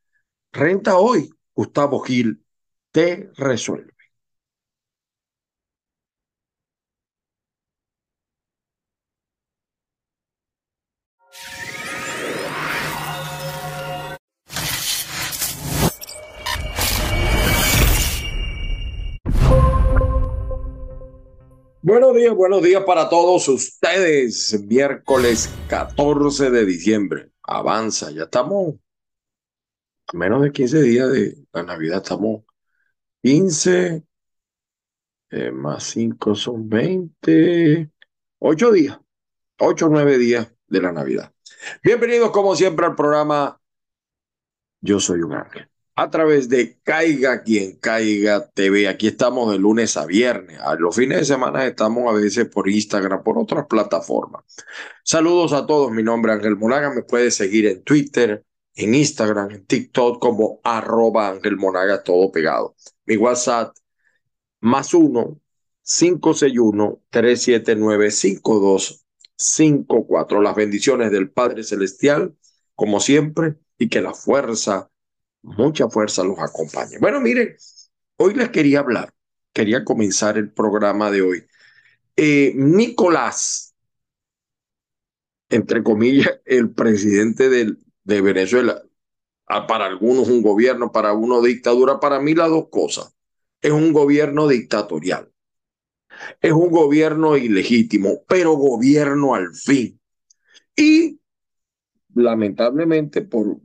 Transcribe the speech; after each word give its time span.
Renta 0.52 0.98
hoy, 0.98 1.30
Gustavo 1.54 2.00
Gil 2.00 2.44
te 2.92 3.30
resuelve. 3.36 3.95
Buenos 21.88 22.16
días, 22.16 22.34
buenos 22.34 22.64
días 22.64 22.84
para 22.84 23.10
todos 23.10 23.48
ustedes. 23.48 24.60
Miércoles 24.66 25.54
14 25.70 26.50
de 26.50 26.66
diciembre. 26.66 27.30
Avanza, 27.44 28.10
ya 28.10 28.24
estamos 28.24 28.74
a 30.08 30.18
menos 30.18 30.42
de 30.42 30.52
15 30.52 30.82
días 30.82 31.12
de 31.12 31.38
la 31.54 31.62
Navidad. 31.62 31.98
Estamos 31.98 32.42
15 33.22 34.04
eh, 35.30 35.52
más 35.52 35.84
5 35.84 36.34
son 36.34 36.68
20, 36.68 37.92
8 38.40 38.72
días, 38.72 39.00
8 39.60 39.86
o 39.86 39.90
9 39.90 40.18
días 40.18 40.52
de 40.66 40.82
la 40.82 40.92
Navidad. 40.92 41.36
Bienvenidos 41.84 42.32
como 42.32 42.56
siempre 42.56 42.88
al 42.88 42.96
programa 42.96 43.62
Yo 44.82 45.00
Soy 45.00 45.22
un 45.22 45.34
Ángel 45.34 45.70
a 45.96 46.10
través 46.10 46.50
de 46.50 46.78
Caiga 46.84 47.44
quien 47.44 47.78
Caiga 47.78 48.50
TV. 48.50 48.90
Aquí 48.90 49.08
estamos 49.08 49.52
de 49.52 49.60
lunes 49.60 49.96
a 49.98 50.06
viernes. 50.06 50.60
A 50.60 50.76
los 50.76 50.96
fines 50.96 51.20
de 51.20 51.26
semana 51.26 51.66
estamos 51.66 52.10
a 52.10 52.14
veces 52.14 52.48
por 52.50 52.70
Instagram, 52.70 53.24
por 53.24 53.38
otras 53.38 53.66
plataformas. 53.68 54.44
Saludos 55.04 55.54
a 55.54 55.66
todos. 55.66 55.92
Mi 55.92 56.04
nombre 56.04 56.34
es 56.34 56.40
Ángel 56.40 56.58
Monaga. 56.58 56.94
Me 56.94 57.04
puedes 57.04 57.36
seguir 57.36 57.66
en 57.68 57.84
Twitter, 57.84 58.44
en 58.76 58.94
Instagram, 58.94 59.52
en 59.52 59.66
TikTok 59.66 60.20
como 60.20 60.60
arroba 60.64 61.30
Ángel 61.30 61.56
Monaga, 61.56 62.04
todo 62.04 62.30
pegado. 62.32 62.76
Mi 63.06 63.16
WhatsApp 63.16 63.74
más 64.60 64.94
uno 64.94 65.40
561 65.84 67.04
379 67.10 68.12
5254. 68.12 70.42
Las 70.42 70.56
bendiciones 70.56 71.12
del 71.12 71.30
Padre 71.30 71.64
Celestial, 71.64 72.36
como 72.74 73.00
siempre, 73.00 73.56
y 73.78 73.88
que 73.88 74.02
la 74.02 74.14
fuerza 74.14 74.90
mucha 75.46 75.88
fuerza 75.90 76.24
los 76.24 76.40
acompañe. 76.40 76.98
Bueno, 77.00 77.22
miren, 77.22 77.56
hoy 78.18 78.34
les 78.34 78.50
quería 78.50 78.80
hablar, 78.80 79.14
quería 79.54 79.86
comenzar 79.86 80.38
el 80.38 80.52
programa 80.52 81.12
de 81.12 81.22
hoy. 81.22 81.46
Eh, 82.16 82.54
Nicolás, 82.56 83.76
entre 85.50 85.84
comillas, 85.84 86.42
el 86.46 86.72
presidente 86.74 87.50
de, 87.50 88.22
Venezuela, 88.22 88.82
ah, 89.48 89.68
para 89.68 89.86
algunos 89.86 90.30
un 90.30 90.42
gobierno, 90.42 90.92
para 90.92 91.14
uno 91.14 91.42
dictadura, 91.42 92.00
para 92.00 92.20
mí 92.20 92.34
las 92.34 92.50
dos 92.50 92.70
cosas. 92.70 93.16
Es 93.62 93.72
un 93.72 93.94
gobierno 93.94 94.48
dictatorial. 94.48 95.32
Es 96.42 96.54
un 96.54 96.72
gobierno 96.72 97.38
ilegítimo, 97.38 98.24
pero 98.28 98.54
gobierno 98.54 99.36
al 99.36 99.54
fin. 99.54 100.00
Y 100.76 101.20
lamentablemente 102.14 103.22
por 103.22 103.60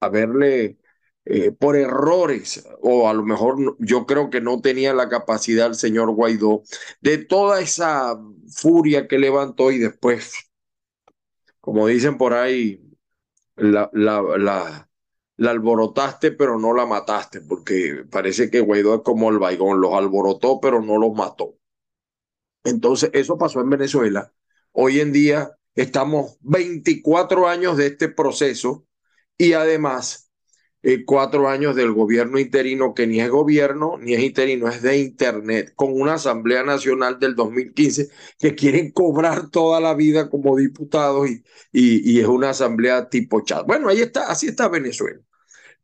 haberle 0.00 0.78
eh, 1.26 1.52
por 1.52 1.76
errores, 1.76 2.66
o 2.82 3.08
a 3.08 3.14
lo 3.14 3.22
mejor 3.24 3.76
yo 3.78 4.06
creo 4.06 4.28
que 4.30 4.40
no 4.42 4.60
tenía 4.60 4.92
la 4.92 5.08
capacidad 5.08 5.68
el 5.68 5.74
señor 5.74 6.10
Guaidó, 6.10 6.62
de 7.00 7.18
toda 7.18 7.60
esa 7.60 8.18
furia 8.48 9.08
que 9.08 9.18
levantó 9.18 9.70
y 9.70 9.78
después, 9.78 10.34
como 11.60 11.86
dicen 11.86 12.18
por 12.18 12.34
ahí, 12.34 12.80
la, 13.56 13.90
la, 13.92 14.22
la, 14.38 15.50
alborotaste 15.50 16.32
pero 16.32 16.58
no 16.58 16.74
la 16.74 16.86
mataste, 16.86 17.40
porque 17.40 18.04
parece 18.10 18.50
que 18.50 18.60
Guaidó 18.60 18.96
es 18.96 19.00
como 19.02 19.30
el 19.30 19.38
baigón, 19.38 19.80
los 19.80 19.94
alborotó 19.94 20.60
pero 20.60 20.82
no 20.82 20.98
los 20.98 21.14
mató. 21.14 21.56
Entonces, 22.64 23.10
eso 23.12 23.36
pasó 23.38 23.60
en 23.60 23.70
Venezuela. 23.70 24.32
Hoy 24.72 25.00
en 25.00 25.12
día 25.12 25.56
estamos 25.74 26.38
24 26.40 27.48
años 27.48 27.76
de 27.76 27.86
este 27.88 28.08
proceso 28.08 28.86
y 29.38 29.52
además 29.54 30.30
eh, 30.82 31.04
cuatro 31.06 31.48
años 31.48 31.74
del 31.76 31.92
gobierno 31.92 32.38
interino, 32.38 32.92
que 32.94 33.06
ni 33.06 33.20
es 33.20 33.30
gobierno 33.30 33.96
ni 33.98 34.12
es 34.14 34.20
interino, 34.20 34.68
es 34.68 34.82
de 34.82 34.98
Internet, 34.98 35.72
con 35.74 35.98
una 35.98 36.14
Asamblea 36.14 36.62
Nacional 36.62 37.18
del 37.18 37.34
2015 37.34 38.08
que 38.38 38.54
quieren 38.54 38.92
cobrar 38.92 39.48
toda 39.50 39.80
la 39.80 39.94
vida 39.94 40.28
como 40.28 40.56
diputados 40.56 41.30
y, 41.30 41.42
y, 41.72 42.20
es 42.20 42.26
una 42.26 42.50
asamblea 42.50 43.08
tipo 43.08 43.40
chat. 43.42 43.66
Bueno, 43.66 43.88
ahí 43.88 44.00
está, 44.02 44.26
así 44.30 44.48
está 44.48 44.68
Venezuela. 44.68 45.20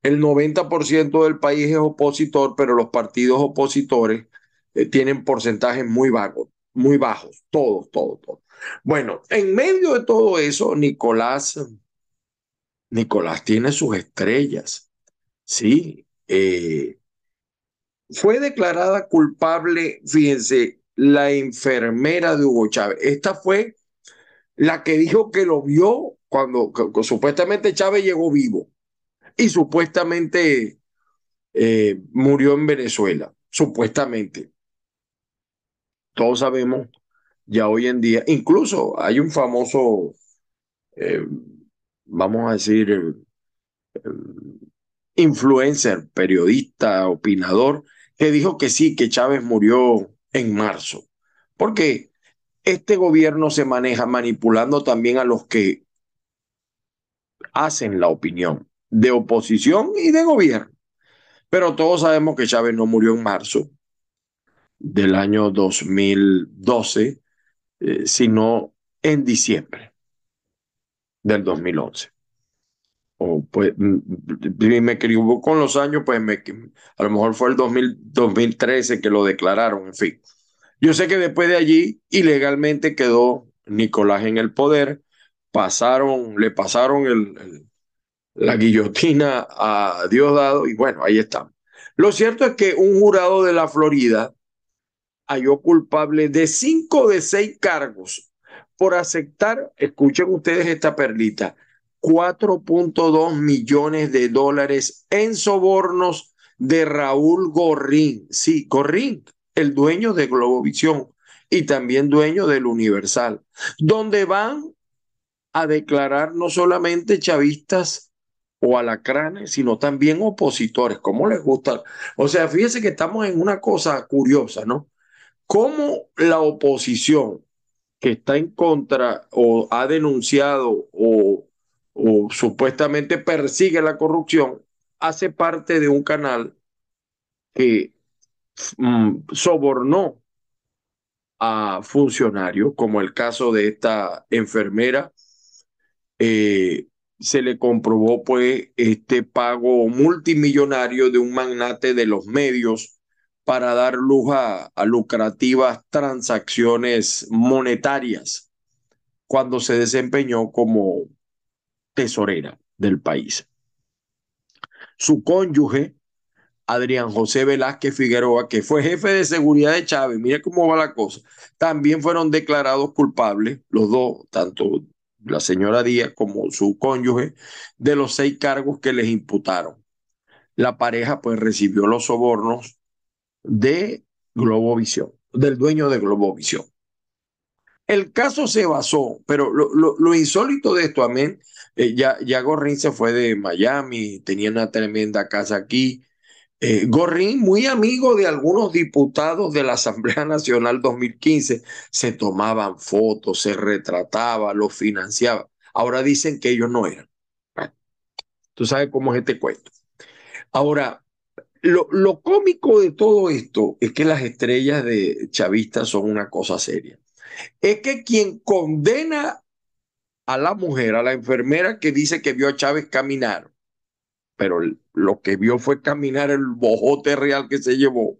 El 0.02 0.20
90% 0.20 1.24
del 1.24 1.38
país 1.38 1.70
es 1.70 1.76
opositor, 1.76 2.54
pero 2.56 2.74
los 2.74 2.90
partidos 2.90 3.38
opositores 3.40 4.26
eh, 4.74 4.86
tienen 4.86 5.24
porcentajes 5.24 5.86
muy 5.86 6.10
bajos, 6.10 6.48
muy 6.74 6.98
bajos, 6.98 7.44
todos, 7.50 7.90
todos, 7.90 8.20
todos. 8.20 8.40
Bueno, 8.84 9.22
en 9.30 9.54
medio 9.54 9.94
de 9.94 10.04
todo 10.04 10.38
eso, 10.38 10.76
Nicolás 10.76 11.58
Nicolás 12.90 13.44
tiene 13.44 13.72
sus 13.72 13.96
estrellas, 13.96 14.90
¿sí? 15.44 16.06
Eh, 16.28 16.98
fue 18.10 18.40
declarada 18.40 19.08
culpable, 19.08 20.02
fíjense, 20.06 20.80
la 20.96 21.30
enfermera 21.30 22.36
de 22.36 22.44
Hugo 22.44 22.68
Chávez. 22.68 22.98
Esta 23.00 23.34
fue 23.34 23.76
la 24.56 24.82
que 24.84 24.98
dijo 24.98 25.30
que 25.30 25.46
lo 25.46 25.62
vio 25.62 26.18
cuando 26.28 26.72
supuestamente 27.02 27.74
Chávez 27.74 28.04
llegó 28.04 28.30
vivo 28.30 28.70
y 29.36 29.48
supuestamente 29.48 30.78
eh, 31.54 32.00
murió 32.12 32.54
en 32.54 32.66
Venezuela, 32.66 33.32
supuestamente. 33.50 34.52
Todos 36.14 36.40
sabemos 36.40 36.88
ya 37.46 37.68
hoy 37.68 37.86
en 37.86 38.00
día, 38.00 38.22
incluso 38.26 39.00
hay 39.00 39.18
un 39.20 39.30
famoso 39.30 40.14
eh, 40.96 41.26
vamos 42.10 42.50
a 42.50 42.54
decir, 42.54 42.90
eh, 43.94 44.00
influencer, 45.14 46.08
periodista, 46.12 47.08
opinador, 47.08 47.84
que 48.16 48.30
dijo 48.30 48.58
que 48.58 48.68
sí, 48.68 48.96
que 48.96 49.08
Chávez 49.08 49.42
murió 49.42 50.10
en 50.32 50.54
marzo. 50.54 51.04
Porque 51.56 52.10
este 52.64 52.96
gobierno 52.96 53.50
se 53.50 53.64
maneja 53.64 54.06
manipulando 54.06 54.82
también 54.82 55.18
a 55.18 55.24
los 55.24 55.46
que 55.46 55.84
hacen 57.52 58.00
la 58.00 58.08
opinión 58.08 58.68
de 58.90 59.10
oposición 59.10 59.92
y 59.96 60.10
de 60.10 60.24
gobierno. 60.24 60.72
Pero 61.48 61.74
todos 61.74 62.02
sabemos 62.02 62.36
que 62.36 62.46
Chávez 62.46 62.74
no 62.74 62.86
murió 62.86 63.14
en 63.14 63.22
marzo 63.22 63.70
del 64.78 65.14
año 65.14 65.50
2012, 65.50 67.20
eh, 67.80 68.06
sino 68.06 68.74
en 69.02 69.24
diciembre 69.24 69.89
del 71.22 71.44
2011. 71.44 72.10
O 73.18 73.44
pues 73.50 73.74
me 73.76 74.92
equivoco 74.92 75.40
con 75.42 75.58
los 75.60 75.76
años, 75.76 76.02
pues 76.06 76.20
me, 76.20 76.42
a 76.96 77.02
lo 77.04 77.10
mejor 77.10 77.34
fue 77.34 77.50
el 77.50 77.56
2013 77.56 79.00
que 79.00 79.10
lo 79.10 79.24
declararon, 79.24 79.88
en 79.88 79.94
fin. 79.94 80.22
Yo 80.80 80.94
sé 80.94 81.08
que 81.08 81.18
después 81.18 81.48
de 81.48 81.56
allí 81.56 82.02
ilegalmente 82.10 82.96
quedó 82.96 83.48
Nicolás 83.66 84.24
en 84.24 84.38
el 84.38 84.54
poder, 84.54 85.02
pasaron, 85.52 86.36
le 86.38 86.50
pasaron 86.50 87.06
el, 87.06 87.66
la 88.34 88.56
guillotina 88.56 89.46
a 89.50 90.06
Diosdado 90.10 90.66
y 90.66 90.74
bueno, 90.74 91.04
ahí 91.04 91.18
estamos. 91.18 91.52
Lo 91.96 92.12
cierto 92.12 92.44
es 92.44 92.54
que 92.56 92.74
un 92.74 92.98
jurado 93.00 93.42
de 93.44 93.52
la 93.52 93.68
Florida 93.68 94.34
halló 95.28 95.60
culpable 95.60 96.28
de 96.28 96.46
cinco 96.46 97.08
de 97.08 97.20
seis 97.20 97.58
cargos 97.60 98.29
por 98.80 98.94
aceptar, 98.94 99.74
escuchen 99.76 100.32
ustedes 100.32 100.66
esta 100.66 100.96
perlita, 100.96 101.54
4.2 102.00 103.36
millones 103.36 104.10
de 104.10 104.30
dólares 104.30 105.06
en 105.10 105.36
sobornos 105.36 106.34
de 106.56 106.86
Raúl 106.86 107.52
Gorrín. 107.52 108.26
Sí, 108.30 108.64
Gorrín, 108.70 109.22
el 109.54 109.74
dueño 109.74 110.14
de 110.14 110.28
Globovisión 110.28 111.08
y 111.50 111.66
también 111.66 112.08
dueño 112.08 112.46
del 112.46 112.64
Universal, 112.64 113.42
donde 113.78 114.24
van 114.24 114.74
a 115.52 115.66
declarar 115.66 116.34
no 116.34 116.48
solamente 116.48 117.18
chavistas 117.18 118.10
o 118.60 118.78
alacranes, 118.78 119.50
sino 119.50 119.78
también 119.78 120.20
opositores, 120.22 121.00
como 121.00 121.28
les 121.28 121.42
gusta. 121.42 121.82
O 122.16 122.28
sea, 122.28 122.48
fíjese 122.48 122.80
que 122.80 122.88
estamos 122.88 123.26
en 123.26 123.38
una 123.38 123.60
cosa 123.60 124.06
curiosa, 124.06 124.64
¿no? 124.64 124.88
Cómo 125.46 126.08
la 126.16 126.40
oposición 126.40 127.44
que 128.00 128.12
está 128.12 128.36
en 128.36 128.50
contra 128.50 129.28
o 129.30 129.68
ha 129.70 129.86
denunciado 129.86 130.88
o, 130.92 131.46
supuestamente 132.30 133.18
persigue 133.18 133.82
la 133.82 133.98
corrupción, 133.98 134.62
hace 135.00 135.30
parte 135.30 135.80
de 135.80 135.88
un 135.88 136.02
canal 136.02 136.56
que 137.54 137.94
mm, 138.78 139.18
sobornó 139.32 140.22
a 141.38 141.80
funcionarios, 141.82 142.74
como 142.76 143.00
el 143.00 143.14
caso 143.14 143.52
de 143.52 143.68
esta 143.68 144.26
enfermera, 144.30 145.12
eh, 146.18 146.88
se 147.18 147.42
le 147.42 147.58
comprobó 147.58 148.24
pues 148.24 148.70
este 148.76 149.22
pago 149.22 149.88
multimillonario 149.88 151.10
de 151.10 151.18
un 151.18 151.32
magnate 151.32 151.94
de 151.94 152.06
los 152.06 152.26
medios 152.26 152.99
para 153.44 153.74
dar 153.74 153.94
luz 153.94 154.32
a, 154.34 154.70
lucrativas 154.84 155.80
transacciones 155.90 157.26
monetarias 157.30 158.50
cuando 159.26 159.60
se 159.60 159.78
desempeñó 159.78 160.50
como 160.52 161.08
tesorera 161.94 162.58
del 162.76 163.00
país. 163.00 163.48
Su 164.96 165.24
cónyuge, 165.24 165.96
Adrián 166.66 167.10
José 167.10 167.44
Velázquez 167.44 167.96
Figueroa, 167.96 168.48
que 168.48 168.62
fue 168.62 168.82
jefe 168.82 169.08
de 169.08 169.24
seguridad 169.24 169.72
de 169.72 169.84
Chávez, 169.84 170.18
mire 170.18 170.42
cómo 170.42 170.68
va 170.68 170.76
la 170.76 170.94
cosa, 170.94 171.20
también 171.58 172.02
fueron 172.02 172.30
declarados 172.30 172.92
culpables, 172.92 173.60
los 173.70 173.90
dos, 173.90 174.26
tanto 174.30 174.84
la 175.24 175.40
señora 175.40 175.82
Díaz 175.82 176.12
como 176.14 176.50
su 176.50 176.78
cónyuge, 176.78 177.34
de 177.78 177.96
los 177.96 178.14
seis 178.14 178.38
cargos 178.38 178.78
que 178.80 178.92
les 178.92 179.08
imputaron. 179.08 179.84
La 180.56 180.78
pareja 180.78 181.20
pues 181.20 181.38
recibió 181.38 181.86
los 181.86 182.06
sobornos 182.06 182.79
de 183.42 184.04
Globovisión, 184.34 185.12
del 185.32 185.58
dueño 185.58 185.88
de 185.90 185.98
Globovisión. 185.98 186.64
El 187.86 188.12
caso 188.12 188.46
se 188.46 188.66
basó, 188.66 189.20
pero 189.26 189.52
lo, 189.52 189.74
lo, 189.74 189.96
lo 189.98 190.14
insólito 190.14 190.74
de 190.74 190.84
esto, 190.84 191.02
amén, 191.02 191.40
eh, 191.74 191.94
ya, 191.94 192.16
ya 192.24 192.40
Gorrín 192.40 192.76
se 192.78 192.92
fue 192.92 193.12
de 193.12 193.34
Miami, 193.36 194.20
tenía 194.20 194.50
una 194.50 194.70
tremenda 194.70 195.28
casa 195.28 195.56
aquí. 195.56 196.04
Eh, 196.60 196.86
Gorrín, 196.88 197.40
muy 197.40 197.66
amigo 197.66 198.16
de 198.16 198.26
algunos 198.28 198.72
diputados 198.72 199.52
de 199.54 199.64
la 199.64 199.74
Asamblea 199.74 200.24
Nacional 200.26 200.82
2015, 200.82 201.62
se 201.92 202.12
tomaban 202.12 202.78
fotos, 202.80 203.40
se 203.42 203.54
retrataba, 203.54 204.54
los 204.54 204.74
financiaba. 204.74 205.50
Ahora 205.74 206.02
dicen 206.02 206.40
que 206.40 206.50
ellos 206.50 206.70
no 206.70 206.86
eran. 206.86 207.08
Tú 208.54 208.66
sabes 208.66 208.90
cómo 208.90 209.14
es 209.14 209.20
este 209.20 209.38
cuento. 209.38 209.70
Ahora, 210.52 211.04
lo, 211.62 211.88
lo 211.90 212.20
cómico 212.22 212.80
de 212.80 212.92
todo 212.92 213.30
esto 213.30 213.76
es 213.80 213.92
que 213.92 214.04
las 214.04 214.22
estrellas 214.22 214.84
de 214.84 215.28
chavistas 215.30 215.88
son 215.88 216.10
una 216.10 216.30
cosa 216.30 216.58
seria. 216.58 216.98
Es 217.60 217.80
que 217.80 218.04
quien 218.04 218.40
condena 218.40 219.44
a 220.26 220.38
la 220.38 220.54
mujer, 220.54 220.94
a 220.96 221.02
la 221.02 221.12
enfermera 221.12 221.78
que 221.80 221.92
dice 221.92 222.22
que 222.22 222.32
vio 222.34 222.48
a 222.48 222.56
Chávez 222.56 222.88
caminar, 222.88 223.52
pero 224.36 224.60
lo 224.94 225.22
que 225.22 225.36
vio 225.36 225.58
fue 225.58 225.82
caminar 225.82 226.30
el 226.30 226.46
bojote 226.46 227.16
real 227.16 227.48
que 227.48 227.58
se 227.58 227.76
llevó. 227.78 228.18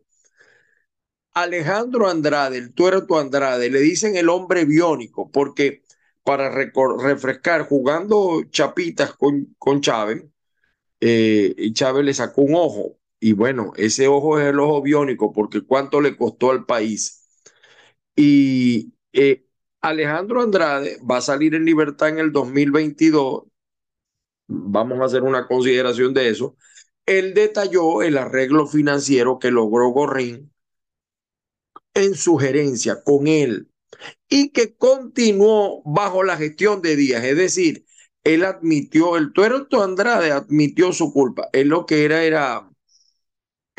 Alejandro 1.35 2.09
Andrade, 2.09 2.59
el 2.59 2.73
tuerto 2.75 3.19
Andrade, 3.19 3.71
le 3.71 3.81
dicen 3.81 4.17
el 4.17 4.29
hombre 4.29 4.65
biónico, 4.65 5.31
porque 5.31 5.83
para 6.25 6.51
refrescar, 6.51 7.63
jugando 7.67 8.43
chapitas 8.51 9.15
con, 9.15 9.55
con 9.59 9.81
Chávez, 9.81 10.25
eh, 11.01 11.73
Chávez 11.75 12.05
le 12.05 12.15
sacó 12.15 12.43
un 12.43 12.55
ojo. 12.57 13.00
Y 13.21 13.33
bueno, 13.35 13.73
ese 13.77 14.09
ojo 14.09 14.39
es 14.41 14.47
el 14.49 14.59
ojo 14.61 14.83
biónico, 14.83 15.33
porque 15.33 15.61
cuánto 15.63 16.01
le 16.01 16.17
costó 16.17 16.51
al 16.51 16.65
país. 16.67 17.27
Y 18.17 18.95
eh, 19.13 19.47
Alejandro 19.81 20.43
Andrade 20.43 20.99
va 21.09 21.19
a 21.19 21.21
salir 21.23 21.55
en 21.55 21.65
libertad 21.65 22.09
en 22.11 22.19
el 22.19 22.33
2022. 22.33 23.45
Vamos 24.49 25.01
a 25.01 25.07
hacer 25.07 25.23
una 25.23 25.47
consideración 25.49 26.15
de 26.15 26.31
eso. 26.31 26.57
Él 27.07 27.35
detalló 27.35 28.03
el 28.03 28.19
arreglo 28.19 28.67
financiero 28.67 29.39
que 29.39 29.51
logró 29.51 29.89
Gorrín 29.91 30.53
en 31.95 32.15
su 32.15 32.37
gerencia 32.37 33.03
con 33.03 33.27
él 33.27 33.69
y 34.29 34.51
que 34.51 34.77
continuó 34.77 35.83
bajo 35.87 36.25
la 36.25 36.39
gestión 36.39 36.83
de 36.83 36.97
Díaz. 36.97 37.25
Es 37.25 37.39
decir, 37.39 37.87
él 38.25 38.45
admitió, 38.45 39.19
el 39.19 39.33
tuerto 39.35 39.83
Andrade 39.85 40.33
admitió 40.33 40.93
su 40.95 41.13
culpa. 41.15 41.51
Él 41.55 41.71
lo 41.71 41.87
que 41.87 42.05
era 42.07 42.25
era, 42.25 42.70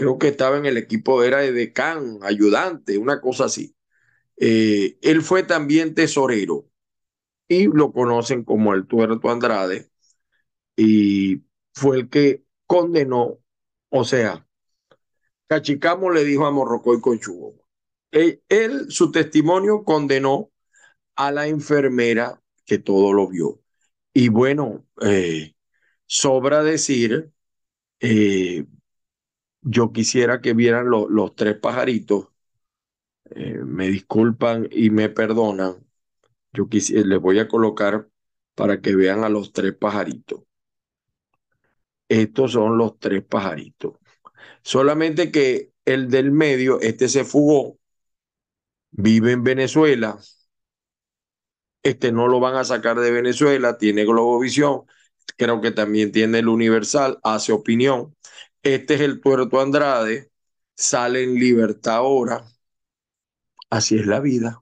creo 0.01 0.17
que 0.17 0.29
estaba 0.29 0.57
en 0.57 0.65
el 0.65 0.77
equipo, 0.77 1.21
era 1.21 1.41
de 1.41 1.51
decán, 1.51 2.17
ayudante, 2.23 2.97
una 2.97 3.21
cosa 3.21 3.45
así. 3.45 3.75
Eh, 4.35 4.97
él 5.03 5.21
fue 5.21 5.43
también 5.43 5.93
tesorero 5.93 6.65
y 7.47 7.65
lo 7.67 7.93
conocen 7.93 8.43
como 8.43 8.73
el 8.73 8.87
tuerto 8.87 9.29
Andrade 9.29 9.91
y 10.75 11.43
fue 11.75 11.97
el 11.97 12.09
que 12.09 12.43
condenó, 12.65 13.41
o 13.89 14.03
sea, 14.03 14.47
Cachicamo 15.45 16.09
le 16.09 16.23
dijo 16.23 16.47
a 16.47 16.51
Morrocoy 16.51 16.99
con 16.99 17.19
Él, 18.09 18.41
él, 18.49 18.87
su 18.89 19.11
testimonio 19.11 19.83
condenó 19.83 20.49
a 21.15 21.31
la 21.31 21.45
enfermera 21.45 22.41
que 22.65 22.79
todo 22.79 23.13
lo 23.13 23.27
vio. 23.27 23.61
Y 24.13 24.29
bueno, 24.29 24.83
eh, 25.03 25.53
sobra 26.07 26.63
decir, 26.63 27.31
eh, 27.99 28.65
yo 29.61 29.91
quisiera 29.91 30.41
que 30.41 30.53
vieran 30.53 30.89
lo, 30.89 31.09
los 31.09 31.35
tres 31.35 31.57
pajaritos 31.57 32.27
eh, 33.31 33.59
me 33.65 33.87
disculpan 33.87 34.67
y 34.71 34.89
me 34.89 35.09
perdonan. 35.09 35.75
Yo 36.53 36.69
quisiera, 36.69 37.07
les 37.07 37.19
voy 37.21 37.39
a 37.39 37.47
colocar 37.49 38.09
para 38.55 38.81
que 38.81 38.95
vean 38.95 39.23
a 39.23 39.29
los 39.29 39.53
tres 39.53 39.73
pajaritos. 39.75 40.41
Estos 42.09 42.51
son 42.53 42.77
los 42.77 42.99
tres 42.99 43.23
pajaritos. 43.23 43.95
Solamente 44.63 45.31
que 45.31 45.73
el 45.85 46.09
del 46.09 46.31
medio, 46.31 46.81
este 46.81 47.09
se 47.09 47.25
fugó, 47.25 47.79
vive 48.91 49.31
en 49.33 49.43
Venezuela. 49.43 50.17
Este 51.83 52.11
no 52.11 52.27
lo 52.27 52.39
van 52.39 52.55
a 52.55 52.63
sacar 52.63 52.99
de 52.99 53.11
Venezuela, 53.11 53.77
tiene 53.77 54.05
Globovisión, 54.05 54.83
creo 55.37 55.61
que 55.61 55.71
también 55.71 56.11
tiene 56.11 56.39
el 56.39 56.47
Universal, 56.47 57.19
hace 57.23 57.51
opinión. 57.53 58.15
Este 58.63 58.95
es 58.95 59.01
el 59.01 59.21
tuerto 59.21 59.59
Andrade, 59.61 60.31
sale 60.75 61.23
en 61.23 61.35
libertad 61.35 61.95
ahora 61.97 62.43
Así 63.71 63.95
es 63.97 64.05
la 64.05 64.19
vida. 64.19 64.61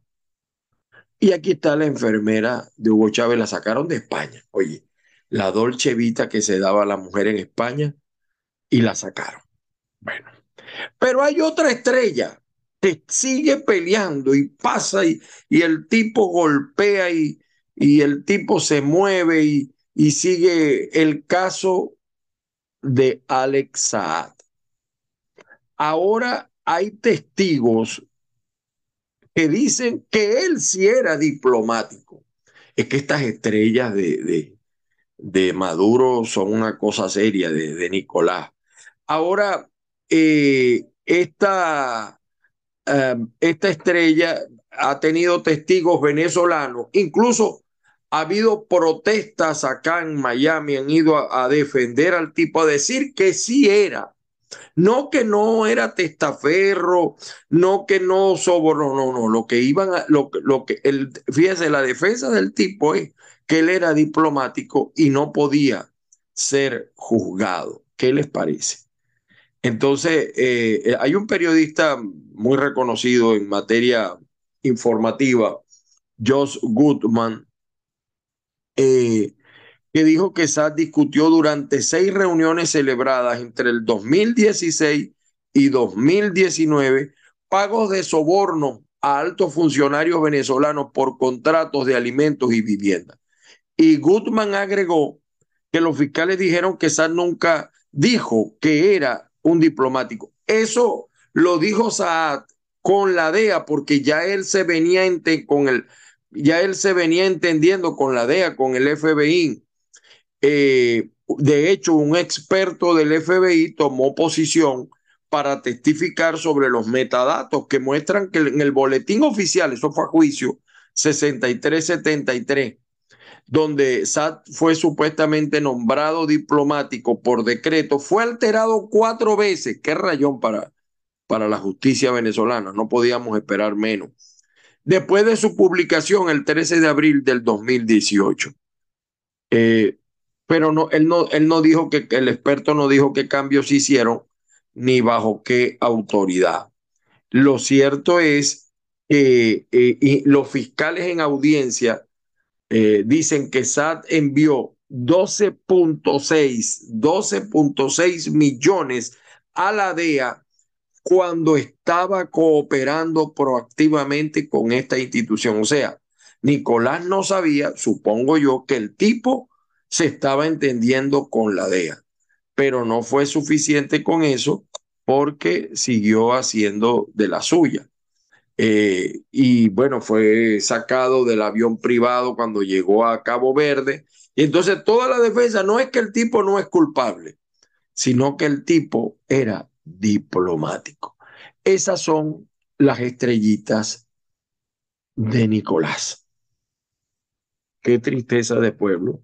Y 1.20 1.34
aquí 1.34 1.51
está 1.51 1.75
la 1.75 1.86
enfermera 1.86 2.70
de 2.77 2.91
Hugo 2.91 3.10
Chávez, 3.10 3.38
la 3.38 3.48
sacaron 3.48 3.88
de 3.88 3.98
España. 3.98 4.44
Oye, 4.51 4.86
la 5.29 5.51
Dolce 5.51 5.94
Vita 5.96 6.29
que 6.29 6.41
se 6.41 6.60
daba 6.60 6.84
a 6.84 6.86
la 6.86 6.98
mujer 6.98 7.27
en 7.27 7.38
España 7.38 7.96
y 8.70 8.82
la 8.82 8.96
sacaron. 8.96 9.41
Bueno, 10.01 10.29
pero 11.00 11.24
hay 11.24 11.41
otra 11.41 11.72
estrella 11.72 12.41
que 12.82 13.03
sigue 13.10 13.60
peleando 13.60 14.36
y 14.36 14.50
pasa 14.50 15.06
y, 15.06 15.22
y 15.50 15.63
el 15.63 15.88
tipo 15.89 16.27
golpea 16.27 17.12
y, 17.12 17.39
y 17.75 18.01
el 18.01 18.25
tipo 18.25 18.60
se 18.62 18.82
mueve 18.82 19.44
y, 19.46 19.75
y 19.96 20.12
sigue 20.12 21.01
el 21.01 21.25
caso 21.27 21.96
de 22.81 23.24
Alex 23.27 23.79
Saad. 23.79 24.33
Ahora 25.77 26.51
hay 26.65 26.91
testigos 26.91 28.03
que 29.33 29.48
dicen 29.48 30.05
que 30.09 30.45
él 30.45 30.59
sí 30.59 30.88
era 30.88 31.17
diplomático. 31.17 32.24
Es 32.75 32.88
que 32.88 32.98
estas 32.98 33.21
estrellas 33.21 33.93
de, 33.93 34.17
de, 34.17 34.57
de 35.17 35.53
Maduro 35.53 36.25
son 36.25 36.53
una 36.53 36.77
cosa 36.77 37.09
seria, 37.09 37.50
de, 37.50 37.75
de 37.75 37.89
Nicolás. 37.89 38.51
Ahora, 39.07 39.69
eh, 40.09 40.86
esta, 41.05 42.21
uh, 42.88 43.27
esta 43.39 43.69
estrella 43.69 44.39
ha 44.71 45.00
tenido 45.00 45.41
testigos 45.41 46.01
venezolanos, 46.01 46.88
incluso 46.93 47.63
ha 48.11 48.21
habido 48.21 48.65
protestas 48.67 49.63
acá 49.63 50.01
en 50.01 50.15
Miami, 50.15 50.77
han 50.77 50.89
ido 50.89 51.31
a, 51.31 51.47
defender 51.47 52.13
al 52.13 52.33
tipo, 52.33 52.61
a 52.61 52.65
decir 52.65 53.13
que 53.13 53.33
sí 53.33 53.69
era 53.69 54.15
no 54.75 55.09
que 55.09 55.23
no 55.23 55.67
era 55.67 55.95
testaferro, 55.95 57.17
no 57.49 57.85
que 57.87 57.99
no 57.99 58.35
soborno, 58.37 58.95
no, 58.95 59.13
no, 59.13 59.27
lo 59.29 59.45
que 59.47 59.59
iban 59.61 59.93
a, 59.93 60.05
lo, 60.07 60.31
lo 60.41 60.65
que, 60.65 60.79
el, 60.83 61.11
fíjese, 61.31 61.69
la 61.69 61.81
defensa 61.81 62.29
del 62.29 62.53
tipo 62.53 62.95
es 62.95 63.13
que 63.45 63.59
él 63.59 63.69
era 63.69 63.93
diplomático 63.93 64.93
y 64.95 65.09
no 65.09 65.31
podía 65.33 65.91
ser 66.33 66.91
juzgado. 66.95 67.83
¿Qué 67.95 68.13
les 68.13 68.27
parece? 68.27 68.79
Entonces, 69.61 70.31
eh, 70.37 70.95
hay 70.99 71.15
un 71.15 71.27
periodista 71.27 71.97
muy 72.33 72.57
reconocido 72.57 73.35
en 73.35 73.49
materia 73.49 74.17
informativa, 74.63 75.59
Josh 76.23 76.57
Goodman, 76.61 77.49
eh, 78.81 79.36
que 79.91 80.03
dijo 80.05 80.33
que 80.33 80.48
SAT 80.48 80.75
discutió 80.75 81.29
durante 81.29 81.81
seis 81.81 82.13
reuniones 82.13 82.69
celebradas 82.69 83.41
entre 83.41 83.69
el 83.71 83.83
2016 83.83 85.12
y 85.51 85.69
2019 85.69 87.13
pagos 87.50 87.89
de 87.89 88.03
soborno 88.03 88.86
a 89.01 89.19
altos 89.19 89.53
funcionarios 89.53 90.21
venezolanos 90.21 90.91
por 90.93 91.17
contratos 91.17 91.86
de 91.88 91.95
alimentos 91.98 92.53
y 92.53 92.62
vivienda. 92.62 93.19
Y 93.75 93.98
Goodman 93.98 94.55
agregó 94.55 95.19
que 95.74 95.81
los 95.81 95.98
fiscales 95.98 96.38
dijeron 96.38 96.77
que 96.77 96.89
SAT 96.89 97.12
nunca 97.12 97.74
dijo 97.91 98.55
que 98.62 98.95
era 98.95 99.29
un 99.41 99.59
diplomático. 99.59 100.31
Eso 100.48 101.09
lo 101.33 101.57
dijo 101.57 101.91
Saad 101.91 102.43
con 102.81 103.13
la 103.13 103.33
DEA 103.33 103.65
porque 103.65 104.01
ya 104.01 104.24
él 104.24 104.45
se 104.45 104.63
venía 104.63 105.03
con 105.45 105.67
el 105.67 105.86
ya 106.31 106.62
él 106.62 106.75
se 106.75 106.93
venía 106.93 107.25
entendiendo 107.25 107.95
con 107.95 108.15
la 108.15 108.27
DEA, 108.27 108.55
con 108.55 108.75
el 108.75 108.88
FBI. 108.88 109.63
Eh, 110.41 111.12
de 111.27 111.71
hecho, 111.71 111.93
un 111.95 112.15
experto 112.17 112.95
del 112.95 113.13
FBI 113.21 113.75
tomó 113.75 114.15
posición 114.15 114.89
para 115.29 115.62
testificar 115.62 116.38
sobre 116.38 116.69
los 116.69 116.88
metadatos 116.88 117.67
que 117.67 117.79
muestran 117.79 118.31
que 118.31 118.39
en 118.39 118.62
el 118.62 118.71
boletín 118.71 119.24
oficial, 119.24 119.74
eso 119.74 119.91
fue 119.91 120.05
a 120.05 120.07
juicio 120.07 120.59
6373, 120.93 122.77
donde 123.48 124.05
SAT 124.05 124.48
fue 124.51 124.75
supuestamente 124.75 125.62
nombrado 125.62 126.27
diplomático 126.27 127.21
por 127.21 127.43
decreto, 127.43 128.00
fue 128.00 128.24
alterado 128.24 128.89
cuatro 128.89 129.38
veces. 129.38 129.79
Qué 129.83 129.95
rayón 129.95 130.39
para, 130.39 130.74
para 131.27 131.48
la 131.50 131.57
justicia 131.59 132.12
venezolana, 132.12 132.74
no 132.74 132.89
podíamos 132.89 133.38
esperar 133.38 133.75
menos. 133.75 134.12
Después 134.89 135.24
de 135.24 135.38
su 135.38 135.55
publicación 135.55 136.31
el 136.31 136.43
13 136.43 136.79
de 136.79 136.88
abril 136.88 137.24
del 137.24 137.43
2018. 137.43 138.55
Eh, 139.51 140.00
pero 140.48 140.72
no, 140.72 140.89
él 140.89 141.08
no, 141.08 141.29
él 141.29 141.48
no 141.48 141.62
dijo 141.62 141.91
que, 141.91 142.08
el 142.10 142.27
experto 142.27 142.74
no 142.74 142.88
dijo 142.88 143.13
qué 143.13 143.27
cambios 143.27 143.67
se 143.67 143.75
hicieron 143.75 144.24
ni 144.74 145.01
bajo 145.01 145.43
qué 145.43 145.77
autoridad. 145.79 146.72
Lo 147.29 147.60
cierto 147.60 148.19
es 148.19 148.72
que 149.08 149.67
eh, 149.72 150.24
los 150.25 150.50
fiscales 150.50 151.05
en 151.05 151.22
audiencia 151.22 152.08
eh, 152.72 153.03
dicen 153.05 153.51
que 153.51 153.65
SAT 153.65 154.05
envió 154.10 154.75
12.6, 154.89 157.00
12.6 157.00 158.31
millones 158.31 159.19
a 159.53 159.72
la 159.72 159.93
DEA 159.93 160.43
cuando 161.03 161.58
estaba 161.58 162.29
cooperando 162.29 163.34
proactivamente 163.34 164.50
con 164.50 164.72
esta 164.72 164.98
institución. 164.98 165.62
O 165.62 165.65
sea, 165.65 166.00
Nicolás 166.41 167.06
no 167.06 167.24
sabía, 167.24 167.74
supongo 167.75 168.38
yo, 168.38 168.65
que 168.68 168.75
el 168.77 168.96
tipo 168.96 169.50
se 169.89 170.06
estaba 170.06 170.48
entendiendo 170.48 171.29
con 171.29 171.56
la 171.56 171.68
DEA, 171.68 172.03
pero 172.56 172.86
no 172.86 173.03
fue 173.03 173.25
suficiente 173.25 174.03
con 174.03 174.24
eso 174.24 174.65
porque 175.06 175.72
siguió 175.74 176.34
haciendo 176.34 177.10
de 177.13 177.27
la 177.27 177.41
suya. 177.41 177.89
Eh, 178.58 179.22
y 179.32 179.70
bueno, 179.70 180.01
fue 180.01 180.60
sacado 180.62 181.24
del 181.25 181.41
avión 181.41 181.79
privado 181.79 182.36
cuando 182.36 182.62
llegó 182.62 183.06
a 183.06 183.24
Cabo 183.24 183.53
Verde. 183.53 184.06
Y 184.36 184.44
entonces 184.44 184.84
toda 184.84 185.08
la 185.08 185.20
defensa 185.20 185.63
no 185.63 185.79
es 185.79 185.89
que 185.89 186.00
el 186.00 186.12
tipo 186.12 186.44
no 186.44 186.60
es 186.60 186.68
culpable, 186.68 187.39
sino 187.94 188.38
que 188.38 188.46
el 188.46 188.65
tipo 188.65 189.18
era 189.27 189.68
diplomático. 189.98 191.17
Esas 191.63 192.01
son 192.01 192.50
las 192.77 193.00
estrellitas 193.00 194.08
de 195.15 195.48
Nicolás. 195.48 196.25
Qué 197.81 198.00
tristeza 198.00 198.55
de 198.55 198.72
pueblo, 198.72 199.24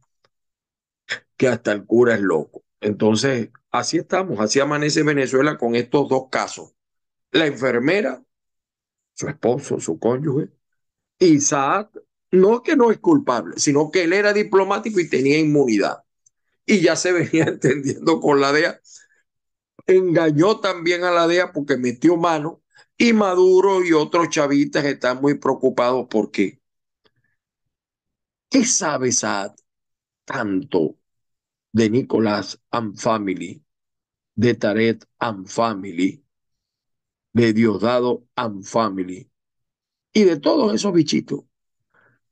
que 1.38 1.48
hasta 1.48 1.72
el 1.72 1.86
cura 1.86 2.15
es 2.15 2.22
loco. 2.22 2.63
Entonces, 2.81 3.50
así 3.72 3.98
estamos, 3.98 4.39
así 4.39 4.60
amanece 4.60 5.03
Venezuela 5.03 5.57
con 5.57 5.75
estos 5.75 6.10
dos 6.10 6.29
casos. 6.29 6.74
La 7.31 7.48
enfermera 7.48 8.24
su 9.15 9.27
esposo, 9.27 9.79
su 9.79 10.00
cónyuge. 10.00 10.50
Isaac 11.19 11.91
no 12.31 12.63
que 12.63 12.75
no 12.75 12.91
es 12.91 13.00
culpable, 13.00 13.55
sino 13.57 13.91
que 13.91 14.03
él 14.03 14.13
era 14.13 14.34
diplomático 14.34 15.00
y 15.00 15.10
tenía 15.10 15.39
inmunidad. 15.39 16.03
Y 16.65 16.81
ya 16.81 16.95
se 16.95 17.12
venía 17.13 17.45
entendiendo 17.45 18.19
con 18.19 18.41
la 18.41 18.51
DEA. 18.51 18.81
Engañó 19.87 20.59
también 20.59 21.03
a 21.03 21.11
la 21.11 21.27
DEA 21.27 21.51
porque 21.51 21.77
metió 21.77 22.17
mano. 22.17 22.61
Y 22.97 23.13
Maduro 23.13 23.83
y 23.83 23.91
otros 23.91 24.29
chavistas 24.29 24.85
están 24.85 25.21
muy 25.21 25.35
preocupados 25.35 26.07
porque 26.09 26.61
¿qué 28.49 28.65
sabe 28.65 29.11
Saad 29.11 29.53
tanto 30.23 30.97
de 31.73 31.89
Nicolás 31.89 32.59
and 32.71 32.97
Family, 32.97 33.63
de 34.35 34.53
Taret 34.55 35.05
and 35.19 35.47
Family, 35.47 36.23
de 37.33 37.53
Diosdado 37.53 38.25
and 38.35 38.63
Family 38.63 39.29
y 40.13 40.23
de 40.23 40.39
todos 40.39 40.73
esos 40.73 40.93
bichitos 40.93 41.41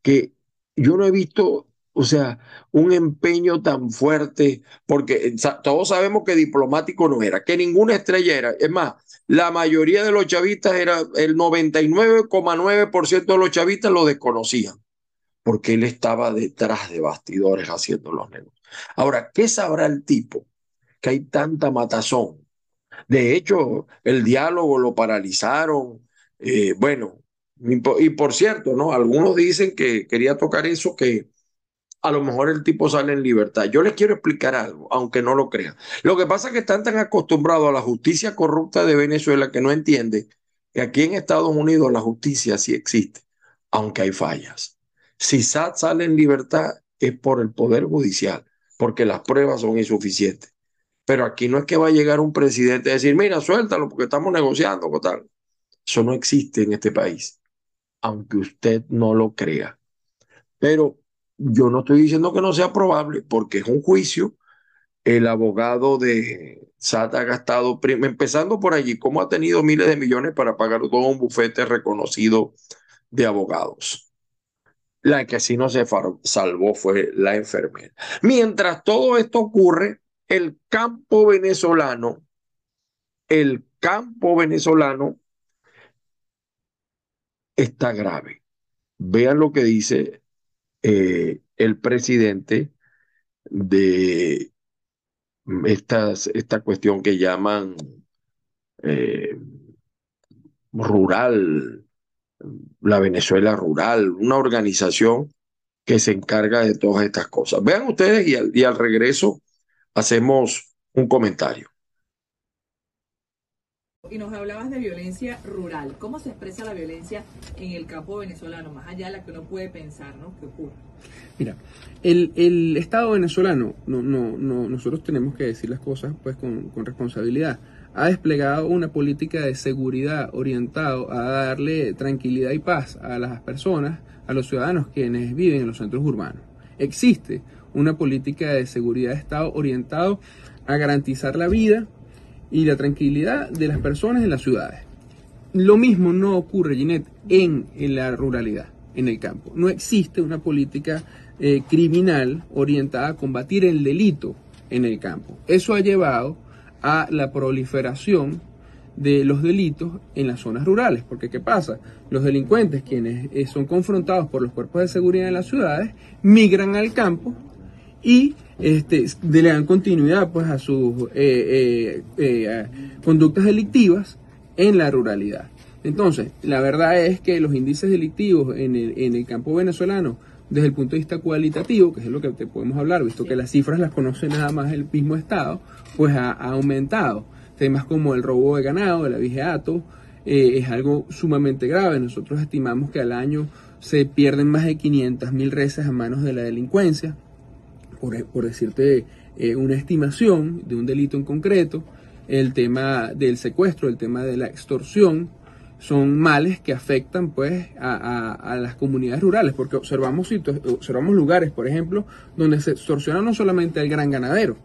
que 0.02 0.34
yo 0.76 0.96
no 0.98 1.06
he 1.06 1.12
visto, 1.12 1.68
o 1.94 2.04
sea, 2.04 2.40
un 2.72 2.92
empeño 2.92 3.62
tan 3.62 3.92
fuerte, 3.92 4.62
porque 4.86 5.36
todos 5.64 5.90
sabemos 5.90 6.24
que 6.26 6.36
diplomático 6.36 7.08
no 7.08 7.22
era, 7.24 7.44
que 7.44 7.58
ninguna 7.58 7.96
estrella 7.96 8.38
era. 8.38 8.52
Es 8.60 8.70
más, 8.70 8.96
la 9.28 9.52
mayoría 9.52 10.04
de 10.04 10.12
los 10.12 10.28
chavistas 10.28 10.74
era 10.74 11.02
el 11.16 11.36
99,9% 11.36 13.34
de 13.34 13.38
los 13.38 13.52
chavistas 13.52 13.92
lo 13.92 14.06
desconocían, 14.06 14.76
porque 15.44 15.74
él 15.76 15.84
estaba 15.84 16.34
detrás 16.34 16.90
de 16.92 17.00
bastidores 17.02 17.70
haciendo 17.70 18.12
los 18.12 18.30
negocios. 18.30 18.62
Ahora, 18.96 19.32
¿qué 19.34 19.48
sabrá 19.48 19.86
el 19.86 20.04
tipo? 20.04 20.48
Que 21.02 21.12
hay 21.12 21.20
tanta 21.22 21.72
matazón 21.72 22.44
de 23.08 23.36
hecho, 23.36 23.88
el 24.04 24.24
diálogo 24.24 24.80
lo 24.80 24.96
paralizaron. 24.96 26.08
Eh, 26.40 26.74
bueno, 26.78 27.20
y 28.00 28.10
por 28.12 28.34
cierto, 28.34 28.74
¿no? 28.76 28.94
Algunos 28.94 29.36
dicen 29.36 29.76
que 29.76 30.08
quería 30.08 30.38
tocar 30.38 30.66
eso, 30.68 30.96
que 30.96 31.30
a 32.04 32.12
lo 32.12 32.22
mejor 32.22 32.50
el 32.50 32.64
tipo 32.64 32.90
sale 32.90 33.14
en 33.14 33.24
libertad. 33.24 33.66
Yo 33.66 33.82
les 33.82 33.94
quiero 33.94 34.14
explicar 34.14 34.56
algo, 34.56 34.88
aunque 34.92 35.22
no 35.22 35.36
lo 35.36 35.50
crean. 35.50 35.76
Lo 36.04 36.18
que 36.18 36.28
pasa 36.28 36.50
es 36.50 36.54
que 36.54 36.60
están 36.60 36.84
tan 36.84 36.98
acostumbrados 36.98 37.70
a 37.70 37.72
la 37.72 37.82
justicia 37.82 38.36
corrupta 38.36 38.86
de 38.86 38.96
Venezuela 38.96 39.52
que 39.52 39.62
no 39.62 39.72
entienden 39.72 40.28
que 40.74 40.82
aquí 40.82 41.04
en 41.04 41.14
Estados 41.14 41.56
Unidos 41.56 41.92
la 41.94 42.02
justicia 42.02 42.58
sí 42.58 42.74
existe, 42.74 43.22
aunque 43.72 44.02
hay 44.04 44.12
fallas. 44.12 44.78
Si 45.18 45.42
SAT 45.44 45.78
sale 45.78 46.04
en 46.04 46.18
libertad 46.18 46.72
es 47.00 47.18
por 47.18 47.40
el 47.40 47.54
Poder 47.54 47.86
Judicial, 47.86 48.46
porque 48.78 49.06
las 49.06 49.22
pruebas 49.22 49.62
son 49.62 49.78
insuficientes. 49.78 50.54
Pero 51.06 51.26
aquí 51.26 51.48
no 51.48 51.58
es 51.58 51.66
que 51.66 51.78
va 51.78 51.88
a 51.88 51.92
llegar 51.92 52.20
un 52.20 52.34
presidente 52.34 52.90
a 52.90 52.94
decir, 52.94 53.16
mira, 53.16 53.40
suéltalo 53.40 53.88
porque 53.88 54.06
estamos 54.06 54.32
negociando 54.34 54.90
con 54.90 55.02
tal. 55.02 55.30
Eso 55.86 56.04
no 56.04 56.14
existe 56.14 56.64
en 56.64 56.74
este 56.74 56.92
país, 56.92 57.40
aunque 58.02 58.38
usted 58.38 58.84
no 58.90 59.14
lo 59.14 59.36
crea. 59.36 59.80
Pero 60.60 61.03
yo 61.52 61.70
no 61.70 61.80
estoy 61.80 62.02
diciendo 62.02 62.34
que 62.34 62.42
no 62.42 62.54
sea 62.54 62.74
probable, 62.74 63.22
porque 63.22 63.60
es 63.60 63.68
un 63.68 63.82
juicio. 63.82 64.36
El 65.04 65.28
abogado 65.28 65.98
de 65.98 66.72
SAT 66.78 67.16
ha 67.16 67.24
gastado, 67.24 67.80
empezando 67.84 68.60
por 68.60 68.74
allí, 68.74 68.98
cómo 68.98 69.22
ha 69.22 69.30
tenido 69.30 69.64
miles 69.64 69.88
de 69.88 69.98
millones 69.98 70.34
para 70.34 70.58
pagar 70.58 70.82
todo 70.82 71.08
un 71.08 71.20
bufete 71.20 71.66
reconocido 71.66 72.54
de 73.12 73.26
abogados. 73.26 74.12
La 75.02 75.26
que 75.28 75.40
sí 75.40 75.58
no 75.58 75.70
se 75.70 75.86
salvó 76.24 76.76
fue 76.76 77.12
la 77.14 77.36
enfermera. 77.36 77.94
Mientras 78.22 78.84
todo 78.84 79.18
esto 79.18 79.40
ocurre, 79.40 80.02
el 80.30 80.60
campo 80.70 81.26
venezolano, 81.26 82.26
el 83.28 83.66
campo 83.80 84.36
venezolano 84.36 85.20
está 87.56 87.92
grave. 87.94 88.44
Vean 88.98 89.40
lo 89.40 89.52
que 89.52 89.64
dice 89.64 90.23
eh, 90.84 91.42
el 91.58 91.80
presidente 91.80 92.72
de 93.46 94.52
estas, 95.66 96.28
esta 96.28 96.62
cuestión 96.62 97.02
que 97.02 97.18
llaman 97.18 97.76
eh, 98.84 99.38
rural, 100.74 101.86
la 102.82 103.00
Venezuela 103.00 103.56
rural, 103.56 104.12
una 104.12 104.36
organización 104.38 105.34
que 105.86 106.00
se 106.00 106.12
encarga 106.12 106.62
de 106.62 106.78
todas 106.78 107.06
estas 107.06 107.28
cosas. 107.28 107.64
Vean 107.64 107.88
ustedes 107.88 108.28
y 108.28 108.64
al 108.64 108.78
regreso 108.78 109.42
hacemos 109.96 110.76
un 110.94 111.08
comentario. 111.08 111.73
Y 114.14 114.20
nos 114.20 114.32
hablabas 114.32 114.70
de 114.70 114.78
violencia 114.78 115.40
rural. 115.44 115.96
¿Cómo 115.98 116.20
se 116.20 116.30
expresa 116.30 116.64
la 116.64 116.76
violencia 116.76 117.24
en 117.58 117.72
el 117.72 117.88
campo 117.88 118.18
venezolano, 118.18 118.72
más 118.72 118.88
allá 118.88 119.08
de 119.08 119.14
la 119.14 119.26
que 119.26 119.32
uno 119.32 119.42
puede 119.42 119.70
pensar, 119.70 120.16
¿no? 120.18 120.40
Que 120.40 120.46
ocurre. 120.46 120.74
Mira, 121.40 121.56
el, 122.04 122.78
Estado 122.78 123.10
venezolano, 123.10 123.74
no, 123.88 124.04
no, 124.04 124.38
no, 124.38 124.70
nosotros 124.70 125.04
tenemos 125.04 125.34
que 125.34 125.46
decir 125.46 125.72
las 125.72 125.80
cosas 125.80 126.14
pues 126.22 126.36
con, 126.36 126.70
con 126.70 126.86
responsabilidad 126.86 127.60
ha 127.96 128.06
desplegado 128.06 128.68
una 128.68 128.90
política 128.90 129.42
de 129.42 129.56
seguridad 129.56 130.30
orientado 130.34 131.12
a 131.12 131.24
darle 131.48 131.94
tranquilidad 131.96 132.52
y 132.52 132.60
paz 132.60 132.98
a 133.02 133.18
las 133.18 133.42
personas, 133.42 134.00
a 134.28 134.34
los 134.34 134.48
ciudadanos 134.48 134.90
quienes 134.90 135.36
viven 135.36 135.62
en 135.62 135.68
los 135.68 135.78
centros 135.78 136.04
urbanos. 136.04 136.44
Existe 136.78 137.42
una 137.74 137.98
política 137.98 138.54
de 138.54 138.68
seguridad 138.68 139.12
de 139.12 139.18
Estado 139.18 139.52
orientado 139.54 140.20
a 140.68 140.78
garantizar 140.78 141.36
la 141.36 141.48
vida 141.48 141.88
y 142.54 142.66
la 142.66 142.78
tranquilidad 142.78 143.50
de 143.50 143.68
las 143.68 143.80
personas 143.80 144.24
en 144.24 144.30
las 144.30 144.44
ciudades. 144.44 144.82
Lo 145.54 145.76
mismo 145.76 146.14
no 146.14 146.38
ocurre, 146.38 146.76
Ginette, 146.76 147.08
en, 147.28 147.66
la 147.76 148.16
ruralidad, 148.16 148.68
en 148.96 149.08
el 149.08 149.20
campo. 149.20 149.52
No 149.56 149.70
existe 149.70 150.22
una 150.22 150.38
política 150.38 151.04
eh, 151.40 151.64
criminal 151.68 152.44
orientada 152.54 153.08
a 153.10 153.14
combatir 153.16 153.66
el 153.66 153.84
delito 153.84 154.36
en 154.70 154.86
el 154.86 155.00
campo. 155.00 155.36
Eso 155.48 155.74
ha 155.74 155.80
llevado 155.80 156.38
a 156.84 157.08
la 157.10 157.32
proliferación 157.32 158.40
de 158.96 159.26
los 159.26 159.42
delitos 159.42 159.94
en 160.14 160.28
las 160.28 160.42
zonas 160.42 160.64
rurales. 160.64 161.04
Porque 161.04 161.30
¿qué 161.32 161.40
pasa? 161.40 161.80
Los 162.12 162.24
delincuentes, 162.24 162.84
quienes 162.84 163.30
eh, 163.34 163.48
son 163.48 163.66
confrontados 163.66 164.30
por 164.30 164.44
los 164.44 164.52
cuerpos 164.52 164.84
de 164.84 164.88
seguridad 164.88 165.28
en 165.28 165.34
las 165.34 165.48
ciudades, 165.48 165.90
migran 166.22 166.76
al 166.76 166.94
campo 166.94 167.34
y 168.04 168.36
este, 168.60 169.06
le 169.28 169.42
dan 169.42 169.66
continuidad 169.66 170.32
pues, 170.32 170.48
a 170.48 170.60
sus 170.60 171.10
eh, 171.14 172.04
eh, 172.18 172.68
conductas 173.04 173.46
delictivas 173.46 174.18
en 174.58 174.78
la 174.78 174.92
ruralidad. 174.92 175.50
Entonces, 175.84 176.32
la 176.44 176.62
verdad 176.62 177.06
es 177.06 177.20
que 177.20 177.40
los 177.42 177.54
índices 177.54 177.90
delictivos 177.90 178.58
en 178.58 178.76
el, 178.76 178.94
en 178.98 179.16
el 179.16 179.26
campo 179.26 179.54
venezolano, 179.56 180.18
desde 180.50 180.68
el 180.68 180.74
punto 180.74 180.92
de 180.92 181.00
vista 181.00 181.18
cualitativo, 181.18 181.94
que 181.94 182.02
es 182.02 182.08
lo 182.08 182.22
que 182.22 182.30
te 182.30 182.48
podemos 182.48 182.78
hablar, 182.78 183.04
visto 183.04 183.26
que 183.26 183.36
las 183.36 183.52
cifras 183.52 183.80
las 183.80 183.92
conoce 183.92 184.28
nada 184.28 184.52
más 184.52 184.72
el 184.72 184.88
mismo 184.92 185.16
Estado, 185.16 185.62
pues 185.98 186.16
ha, 186.16 186.32
aumentado. 186.32 187.26
Temas 187.58 187.86
como 187.86 188.14
el 188.14 188.24
robo 188.24 188.56
de 188.56 188.64
ganado, 188.64 189.06
el 189.06 189.16
abigeato, 189.16 189.84
eh, 190.26 190.58
es 190.58 190.70
algo 190.70 191.06
sumamente 191.10 191.68
grave. 191.68 192.00
Nosotros 192.00 192.40
estimamos 192.40 192.92
que 192.92 193.02
al 193.02 193.12
año 193.12 193.48
se 193.80 194.06
pierden 194.06 194.48
más 194.48 194.64
de 194.66 194.78
500 194.78 195.34
mil 195.34 195.52
reses 195.52 195.86
a 195.86 195.92
manos 195.92 196.24
de 196.24 196.34
la 196.34 196.44
delincuencia, 196.44 197.18
por, 198.34 198.46
decirte 198.46 199.06
eh, 199.38 199.56
una 199.56 199.76
estimación 199.76 200.64
de 200.66 200.76
un 200.76 200.86
delito 200.86 201.16
en 201.16 201.24
concreto. 201.24 201.84
El 202.28 202.54
tema 202.54 203.14
del 203.14 203.38
secuestro, 203.38 203.88
el 203.88 203.98
tema 203.98 204.24
de 204.24 204.38
la 204.38 204.48
extorsión, 204.48 205.30
son 205.80 206.18
males 206.18 206.60
que 206.60 206.72
afectan 206.72 207.32
pues 207.32 207.68
a, 207.78 208.58
las 208.60 208.76
comunidades 208.76 209.22
rurales, 209.22 209.54
porque 209.54 209.76
observamos, 209.76 210.30
observamos 210.66 211.16
lugares, 211.16 211.52
por 211.52 211.68
ejemplo, 211.68 212.06
donde 212.38 212.62
se 212.62 212.72
extorsiona 212.72 213.22
no 213.22 213.34
solamente 213.34 213.82
al 213.82 213.90
gran 213.90 214.10
ganadero, 214.10 214.56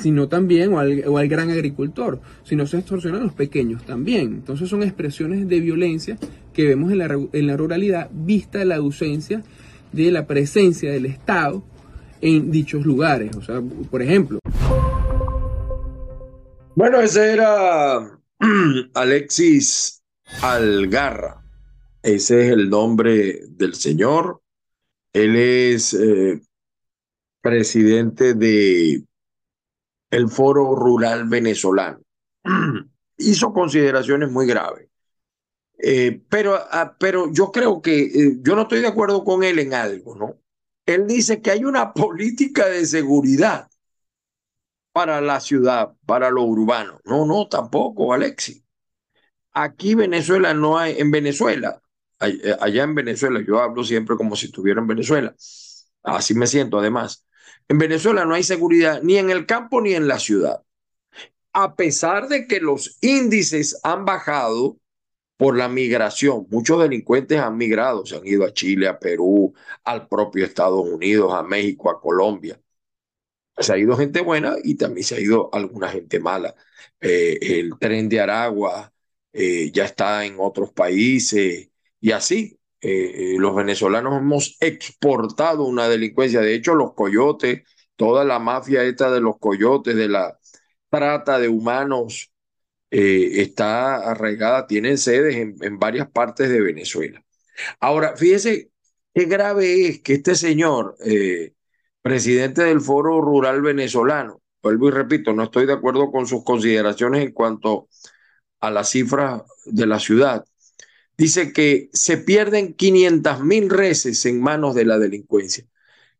sino 0.00 0.26
también, 0.26 0.72
o 0.72 0.78
al, 0.80 1.28
gran 1.28 1.50
agricultor, 1.50 2.20
sino 2.42 2.66
se 2.66 2.78
extorsionan 2.78 3.22
los 3.22 3.32
pequeños 3.32 3.84
también. 3.84 4.32
Entonces 4.32 4.68
son 4.68 4.82
expresiones 4.82 5.48
de 5.48 5.60
violencia 5.60 6.18
que 6.52 6.66
vemos 6.66 6.90
en 6.90 6.98
la, 6.98 7.18
en 7.32 7.46
la 7.46 7.56
ruralidad, 7.56 8.10
vista 8.12 8.64
la 8.64 8.76
ausencia 8.76 9.42
de 9.92 10.10
la 10.10 10.26
presencia 10.26 10.90
del 10.90 11.06
Estado 11.06 11.62
en 12.20 12.50
dichos 12.50 12.84
lugares. 12.84 13.34
O 13.36 13.42
sea, 13.42 13.60
por 13.90 14.02
ejemplo. 14.02 14.38
Bueno, 16.74 17.00
ese 17.00 17.32
era 17.32 18.20
Alexis 18.94 20.02
Algarra. 20.42 21.42
Ese 22.02 22.46
es 22.46 22.52
el 22.52 22.70
nombre 22.70 23.40
del 23.48 23.74
señor. 23.74 24.40
Él 25.12 25.36
es 25.36 25.94
eh, 25.94 26.40
presidente 27.40 28.34
de 28.34 29.02
el 30.10 30.28
Foro 30.28 30.74
Rural 30.74 31.28
Venezolano. 31.28 32.00
Hizo 33.18 33.52
consideraciones 33.52 34.30
muy 34.30 34.46
graves. 34.46 34.88
Eh, 35.80 36.20
pero, 36.28 36.56
ah, 36.70 36.96
pero 36.98 37.32
yo 37.32 37.52
creo 37.52 37.80
que 37.80 38.02
eh, 38.02 38.38
yo 38.42 38.56
no 38.56 38.62
estoy 38.62 38.80
de 38.80 38.88
acuerdo 38.88 39.24
con 39.24 39.44
él 39.44 39.58
en 39.58 39.74
algo, 39.74 40.16
¿no? 40.16 40.36
Él 40.88 41.06
dice 41.06 41.42
que 41.42 41.50
hay 41.50 41.66
una 41.66 41.92
política 41.92 42.66
de 42.66 42.86
seguridad 42.86 43.68
para 44.90 45.20
la 45.20 45.38
ciudad, 45.38 45.92
para 46.06 46.30
lo 46.30 46.44
urbano. 46.44 46.98
No, 47.04 47.26
no, 47.26 47.46
tampoco, 47.46 48.14
Alexi. 48.14 48.64
Aquí 49.52 49.94
Venezuela 49.94 50.54
no 50.54 50.78
hay, 50.78 50.98
en 50.98 51.10
Venezuela, 51.10 51.82
eh, 52.20 52.56
allá 52.58 52.84
en 52.84 52.94
Venezuela, 52.94 53.44
yo 53.46 53.60
hablo 53.60 53.84
siempre 53.84 54.16
como 54.16 54.34
si 54.34 54.46
estuviera 54.46 54.80
en 54.80 54.86
Venezuela. 54.86 55.34
Así 56.02 56.32
me 56.32 56.46
siento 56.46 56.78
además. 56.78 57.26
En 57.68 57.76
Venezuela 57.76 58.24
no 58.24 58.34
hay 58.34 58.42
seguridad 58.42 59.02
ni 59.02 59.18
en 59.18 59.28
el 59.28 59.44
campo 59.44 59.82
ni 59.82 59.92
en 59.92 60.08
la 60.08 60.18
ciudad. 60.18 60.62
A 61.52 61.76
pesar 61.76 62.28
de 62.28 62.46
que 62.46 62.60
los 62.60 62.96
índices 63.02 63.78
han 63.82 64.06
bajado 64.06 64.78
por 65.38 65.56
la 65.56 65.68
migración, 65.68 66.46
muchos 66.50 66.80
delincuentes 66.82 67.40
han 67.40 67.56
migrado, 67.56 68.04
se 68.06 68.16
han 68.16 68.26
ido 68.26 68.44
a 68.44 68.52
Chile, 68.52 68.88
a 68.88 68.98
Perú, 69.00 69.54
al 69.84 70.08
propio 70.08 70.44
Estados 70.44 70.86
Unidos, 70.86 71.32
a 71.34 71.44
México, 71.44 71.90
a 71.90 72.00
Colombia. 72.00 72.60
Se 73.56 73.72
ha 73.72 73.78
ido 73.78 73.96
gente 73.96 74.20
buena 74.20 74.56
y 74.62 74.76
también 74.76 75.04
se 75.04 75.16
ha 75.16 75.20
ido 75.20 75.50
alguna 75.52 75.88
gente 75.90 76.20
mala. 76.20 76.54
Eh, 77.00 77.38
el 77.40 77.78
tren 77.78 78.08
de 78.08 78.20
Aragua 78.20 78.92
eh, 79.32 79.70
ya 79.72 79.84
está 79.84 80.24
en 80.24 80.36
otros 80.38 80.72
países 80.72 81.70
y 82.00 82.10
así. 82.12 82.58
Eh, 82.80 83.34
los 83.38 83.54
venezolanos 83.56 84.16
hemos 84.18 84.56
exportado 84.60 85.64
una 85.64 85.88
delincuencia. 85.88 86.40
De 86.40 86.54
hecho, 86.54 86.74
los 86.74 86.94
coyotes, 86.94 87.62
toda 87.96 88.24
la 88.24 88.38
mafia 88.38 88.84
esta 88.84 89.10
de 89.10 89.20
los 89.20 89.38
coyotes, 89.38 89.96
de 89.96 90.08
la 90.08 90.38
trata 90.90 91.38
de 91.38 91.48
humanos, 91.48 92.32
eh, 92.90 93.42
está 93.42 93.96
arraigada, 94.10 94.66
tienen 94.66 94.98
sedes 94.98 95.36
en, 95.36 95.78
varias 95.78 96.10
partes 96.10 96.48
de 96.48 96.60
Venezuela. 96.60 97.24
Ahora, 97.80 98.16
fíjese 98.16 98.70
qué 99.14 99.24
grave 99.24 99.88
es 99.88 100.00
que 100.00 100.14
este 100.14 100.34
señor, 100.34 100.96
presidente 102.02 102.62
del 102.62 102.80
Foro 102.80 103.20
Rural 103.20 103.62
Venezolano, 103.62 104.42
vuelvo 104.62 104.88
y 104.88 104.92
repito, 104.92 105.32
no 105.32 105.44
estoy 105.44 105.66
de 105.66 105.72
acuerdo 105.72 106.10
con 106.10 106.26
sus 106.26 106.44
consideraciones 106.44 107.24
en 107.24 107.32
cuanto 107.32 107.88
a 108.60 108.70
las 108.70 108.90
cifras 108.90 109.42
de 109.66 109.86
la 109.86 109.98
ciudad, 109.98 110.44
dice 111.16 111.52
que 111.52 111.90
se 111.92 112.18
pierden 112.18 112.74
500 112.74 113.40
mil 113.42 113.68
reses 113.68 114.24
en 114.26 114.40
manos 114.40 114.74
de 114.74 114.84
la 114.84 114.98
delincuencia. 114.98 115.64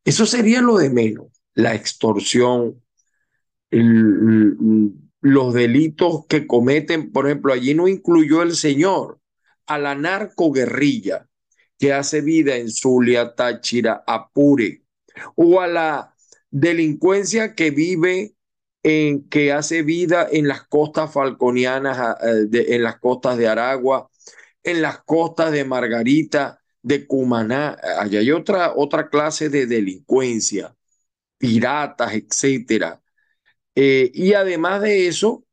Eso 0.05 0.27
sería 0.27 0.61
lo 0.61 0.79
de 0.79 0.91
menos, 0.91 1.29
la 1.55 1.75
extorsión, 1.75 2.83
los 5.21 5.55
delitos 5.55 6.27
que 6.29 6.47
cometen, 6.47 7.13
por 7.13 7.27
ejemplo, 7.27 7.53
allí 7.53 7.75
no 7.75 7.89
incluyó 7.89 8.43
el 8.43 8.55
señor 8.55 9.21
a 9.67 9.79
la 9.79 9.95
narcoguerrilla 9.95 11.29
que 11.79 11.93
hace 11.93 12.21
vida 12.21 12.57
en 12.57 12.71
Zulia, 12.71 13.35
Táchira, 13.35 14.03
Apure, 14.07 14.83
o 15.37 15.61
a 15.61 15.67
la 15.67 16.15
delincuencia 16.51 17.55
que 17.55 17.71
vive 17.71 18.35
en 18.83 19.29
que 19.29 19.53
hace 19.53 19.83
vida 19.83 20.27
en 20.31 20.49
las 20.49 20.67
costas 20.67 21.13
falconianas, 21.13 22.17
eh, 22.23 22.67
en 22.75 22.83
las 22.83 22.99
costas 22.99 23.37
de 23.37 23.49
Aragua, 23.49 24.11
en 24.63 24.83
las 24.83 25.03
costas 25.03 25.53
de 25.53 25.65
Margarita, 25.65 26.61
de 26.83 27.07
Cumaná. 27.07 27.77
Allá 27.99 28.21
hay 28.21 28.31
otra, 28.31 28.73
otra 28.75 29.09
clase 29.09 29.49
de 29.49 29.67
delincuencia, 29.67 30.75
piratas, 31.39 32.15
etcétera. 32.15 33.01
Eh, 33.75 34.11
y 34.15 34.35
además 34.35 34.83
de 34.83 35.07
eso, 35.09 35.45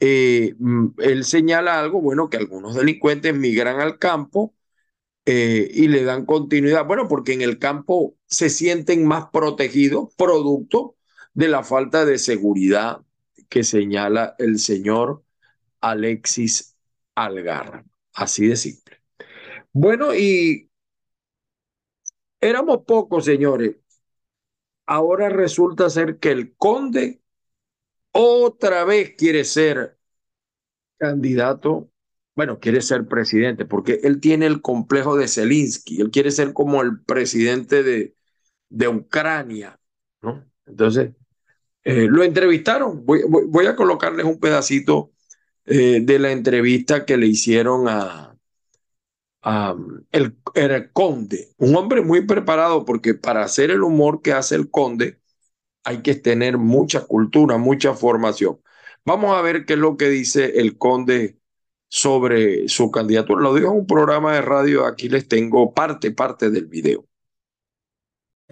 eh, 0.00 0.54
mm, 0.58 0.88
él 0.98 1.24
señala 1.24 1.80
algo, 1.80 2.00
bueno, 2.00 2.30
que 2.30 2.36
algunos 2.38 2.74
delincuentes 2.76 3.34
migran 3.34 3.80
al 3.80 3.98
campo 3.98 4.54
eh, 5.26 5.70
y 5.72 5.88
le 5.88 6.04
dan 6.04 6.26
continuidad. 6.26 6.86
Bueno, 6.86 7.08
porque 7.08 7.32
en 7.34 7.42
el 7.42 7.58
campo 7.58 8.16
se 8.26 8.50
sienten 8.50 9.06
más 9.06 9.26
protegidos, 9.32 10.14
producto 10.16 10.96
de 11.34 11.48
la 11.48 11.62
falta 11.64 12.04
de 12.04 12.18
seguridad 12.18 13.02
que 13.48 13.64
señala 13.64 14.34
el 14.38 14.58
señor 14.58 15.24
Alexis 15.80 16.76
Algarra. 17.14 17.84
Así 18.14 18.46
de 18.48 18.56
simple. 18.56 18.98
Bueno, 19.72 20.14
y 20.14 20.70
éramos 22.40 22.84
pocos, 22.86 23.24
señores. 23.24 23.76
Ahora 24.86 25.28
resulta 25.28 25.88
ser 25.90 26.18
que 26.18 26.30
el 26.30 26.54
conde 26.56 27.21
otra 28.12 28.84
vez 28.84 29.14
quiere 29.16 29.44
ser 29.44 29.98
candidato, 30.98 31.90
bueno, 32.34 32.60
quiere 32.60 32.80
ser 32.80 33.06
presidente, 33.08 33.64
porque 33.64 34.00
él 34.04 34.20
tiene 34.20 34.46
el 34.46 34.62
complejo 34.62 35.16
de 35.16 35.28
Zelensky, 35.28 36.00
él 36.00 36.10
quiere 36.10 36.30
ser 36.30 36.52
como 36.52 36.82
el 36.82 37.02
presidente 37.02 37.82
de, 37.82 38.14
de 38.68 38.88
Ucrania, 38.88 39.78
¿no? 40.22 40.44
Entonces, 40.66 41.10
eh, 41.84 42.06
lo 42.08 42.22
entrevistaron, 42.22 43.04
voy, 43.04 43.22
voy, 43.26 43.66
a 43.66 43.76
colocarles 43.76 44.24
un 44.24 44.38
pedacito 44.38 45.12
eh, 45.64 46.00
de 46.02 46.18
la 46.18 46.30
entrevista 46.32 47.04
que 47.04 47.16
le 47.16 47.26
hicieron 47.26 47.88
a, 47.88 48.36
a 49.42 49.76
el, 50.12 50.36
el, 50.54 50.92
conde, 50.92 51.48
un 51.58 51.74
hombre 51.76 52.02
muy 52.02 52.22
preparado 52.26 52.84
porque 52.84 53.14
para 53.14 53.42
hacer 53.42 53.70
el 53.70 53.82
humor 53.82 54.22
que 54.22 54.32
hace 54.32 54.54
el 54.54 54.70
conde 54.70 55.21
hay 55.84 56.02
que 56.02 56.14
tener 56.14 56.58
mucha 56.58 57.04
cultura, 57.06 57.58
mucha 57.58 57.94
formación. 57.94 58.60
Vamos 59.04 59.36
a 59.36 59.42
ver 59.42 59.64
qué 59.64 59.74
es 59.74 59.78
lo 59.78 59.96
que 59.96 60.08
dice 60.08 60.60
el 60.60 60.78
conde 60.78 61.38
sobre 61.88 62.68
su 62.68 62.90
candidatura. 62.90 63.42
Lo 63.42 63.54
digo 63.54 63.70
en 63.72 63.78
un 63.80 63.86
programa 63.86 64.34
de 64.34 64.42
radio, 64.42 64.86
aquí 64.86 65.08
les 65.08 65.28
tengo 65.28 65.74
parte, 65.74 66.12
parte 66.12 66.50
del 66.50 66.66
video. 66.66 67.06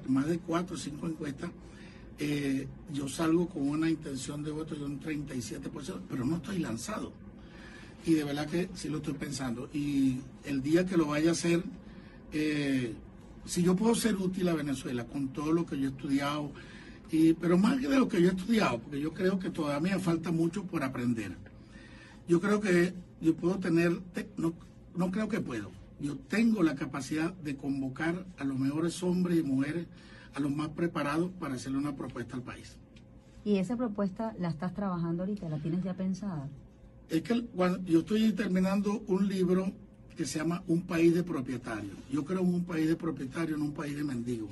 Más 0.09 0.27
de 0.29 0.39
cuatro 0.39 0.75
o 0.77 0.79
cinco 0.79 1.07
encuestas, 1.07 1.51
eh, 2.19 2.67
yo 2.93 3.09
salgo 3.09 3.49
con 3.49 3.69
una 3.69 3.89
intención 3.89 4.43
de 4.43 4.51
voto 4.51 4.75
de 4.75 4.85
un 4.85 5.01
37%, 5.01 6.03
pero 6.09 6.25
no 6.25 6.37
estoy 6.37 6.59
lanzado. 6.59 7.13
Y 8.05 8.15
de 8.15 8.25
verdad 8.25 8.47
que 8.49 8.69
sí 8.75 8.89
lo 8.89 8.99
estoy 8.99 9.15
pensando. 9.15 9.69
Y 9.73 10.21
el 10.45 10.63
día 10.63 10.87
que 10.87 10.97
lo 10.97 11.07
vaya 11.07 11.31
a 11.31 11.33
hacer, 11.33 11.63
eh, 12.33 12.95
si 13.45 13.63
yo 13.63 13.77
puedo 13.77 13.95
ser 13.95 14.17
útil 14.17 14.49
a 14.49 14.55
Venezuela 14.55 15.05
con 15.07 15.29
todo 15.33 15.53
lo 15.53 15.67
que 15.67 15.79
yo 15.79 15.89
he 15.89 15.93
estudiado, 15.93 16.51
pero 17.41 17.59
más 17.59 17.79
que 17.81 17.89
de 17.89 17.99
lo 17.99 18.09
que 18.09 18.23
yo 18.23 18.29
he 18.29 18.33
estudiado, 18.33 18.79
porque 18.79 19.01
yo 19.01 19.13
creo 19.13 19.39
que 19.39 19.51
todavía 19.51 19.97
me 19.97 20.03
falta 20.03 20.31
mucho 20.31 20.65
por 20.65 20.85
aprender. 20.85 21.33
Yo 22.29 22.41
creo 22.41 22.61
que 22.61 22.95
yo 23.21 23.35
puedo 23.35 23.59
tener, 23.59 24.01
no, 24.37 24.55
no 24.95 25.11
creo 25.11 25.29
que 25.29 25.41
puedo, 25.41 25.73
yo 26.01 26.17
tengo 26.17 26.63
la 26.63 26.77
capacidad 26.77 27.33
de 27.35 27.57
convocar 27.57 28.25
a 28.39 28.45
los 28.45 28.59
mejores 28.59 29.03
hombres 29.03 29.39
y 29.39 29.43
mujeres, 29.43 29.87
a 30.35 30.41
los 30.41 30.55
más 30.55 30.69
preparados 30.69 31.33
para 31.41 31.55
hacerle 31.55 31.79
una 31.79 31.97
propuesta 31.97 32.37
al 32.37 32.43
país. 32.43 32.77
¿Y 33.45 33.57
esa 33.57 33.77
propuesta 33.77 34.35
la 34.39 34.51
estás 34.51 34.73
trabajando 34.75 35.25
ahorita? 35.25 35.49
¿La 35.49 35.59
tienes 35.59 35.83
ya 35.83 35.95
pensada? 35.95 36.49
Es 37.09 37.23
que 37.23 37.45
yo 37.87 38.01
estoy 38.01 38.33
terminando 38.33 39.03
un 39.09 39.27
libro 39.27 39.73
que 40.17 40.27
se 40.27 40.39
llama 40.39 40.63
Un 40.69 40.83
país 40.83 41.15
de 41.15 41.25
propietarios. 41.25 41.97
Yo 42.13 42.25
creo 42.25 42.41
en 42.41 42.55
un 42.55 42.65
país 42.65 42.87
de 42.87 42.95
propietarios, 42.95 43.59
en 43.59 43.63
un 43.63 43.73
país 43.73 43.97
de 43.97 44.05
mendigos 44.05 44.51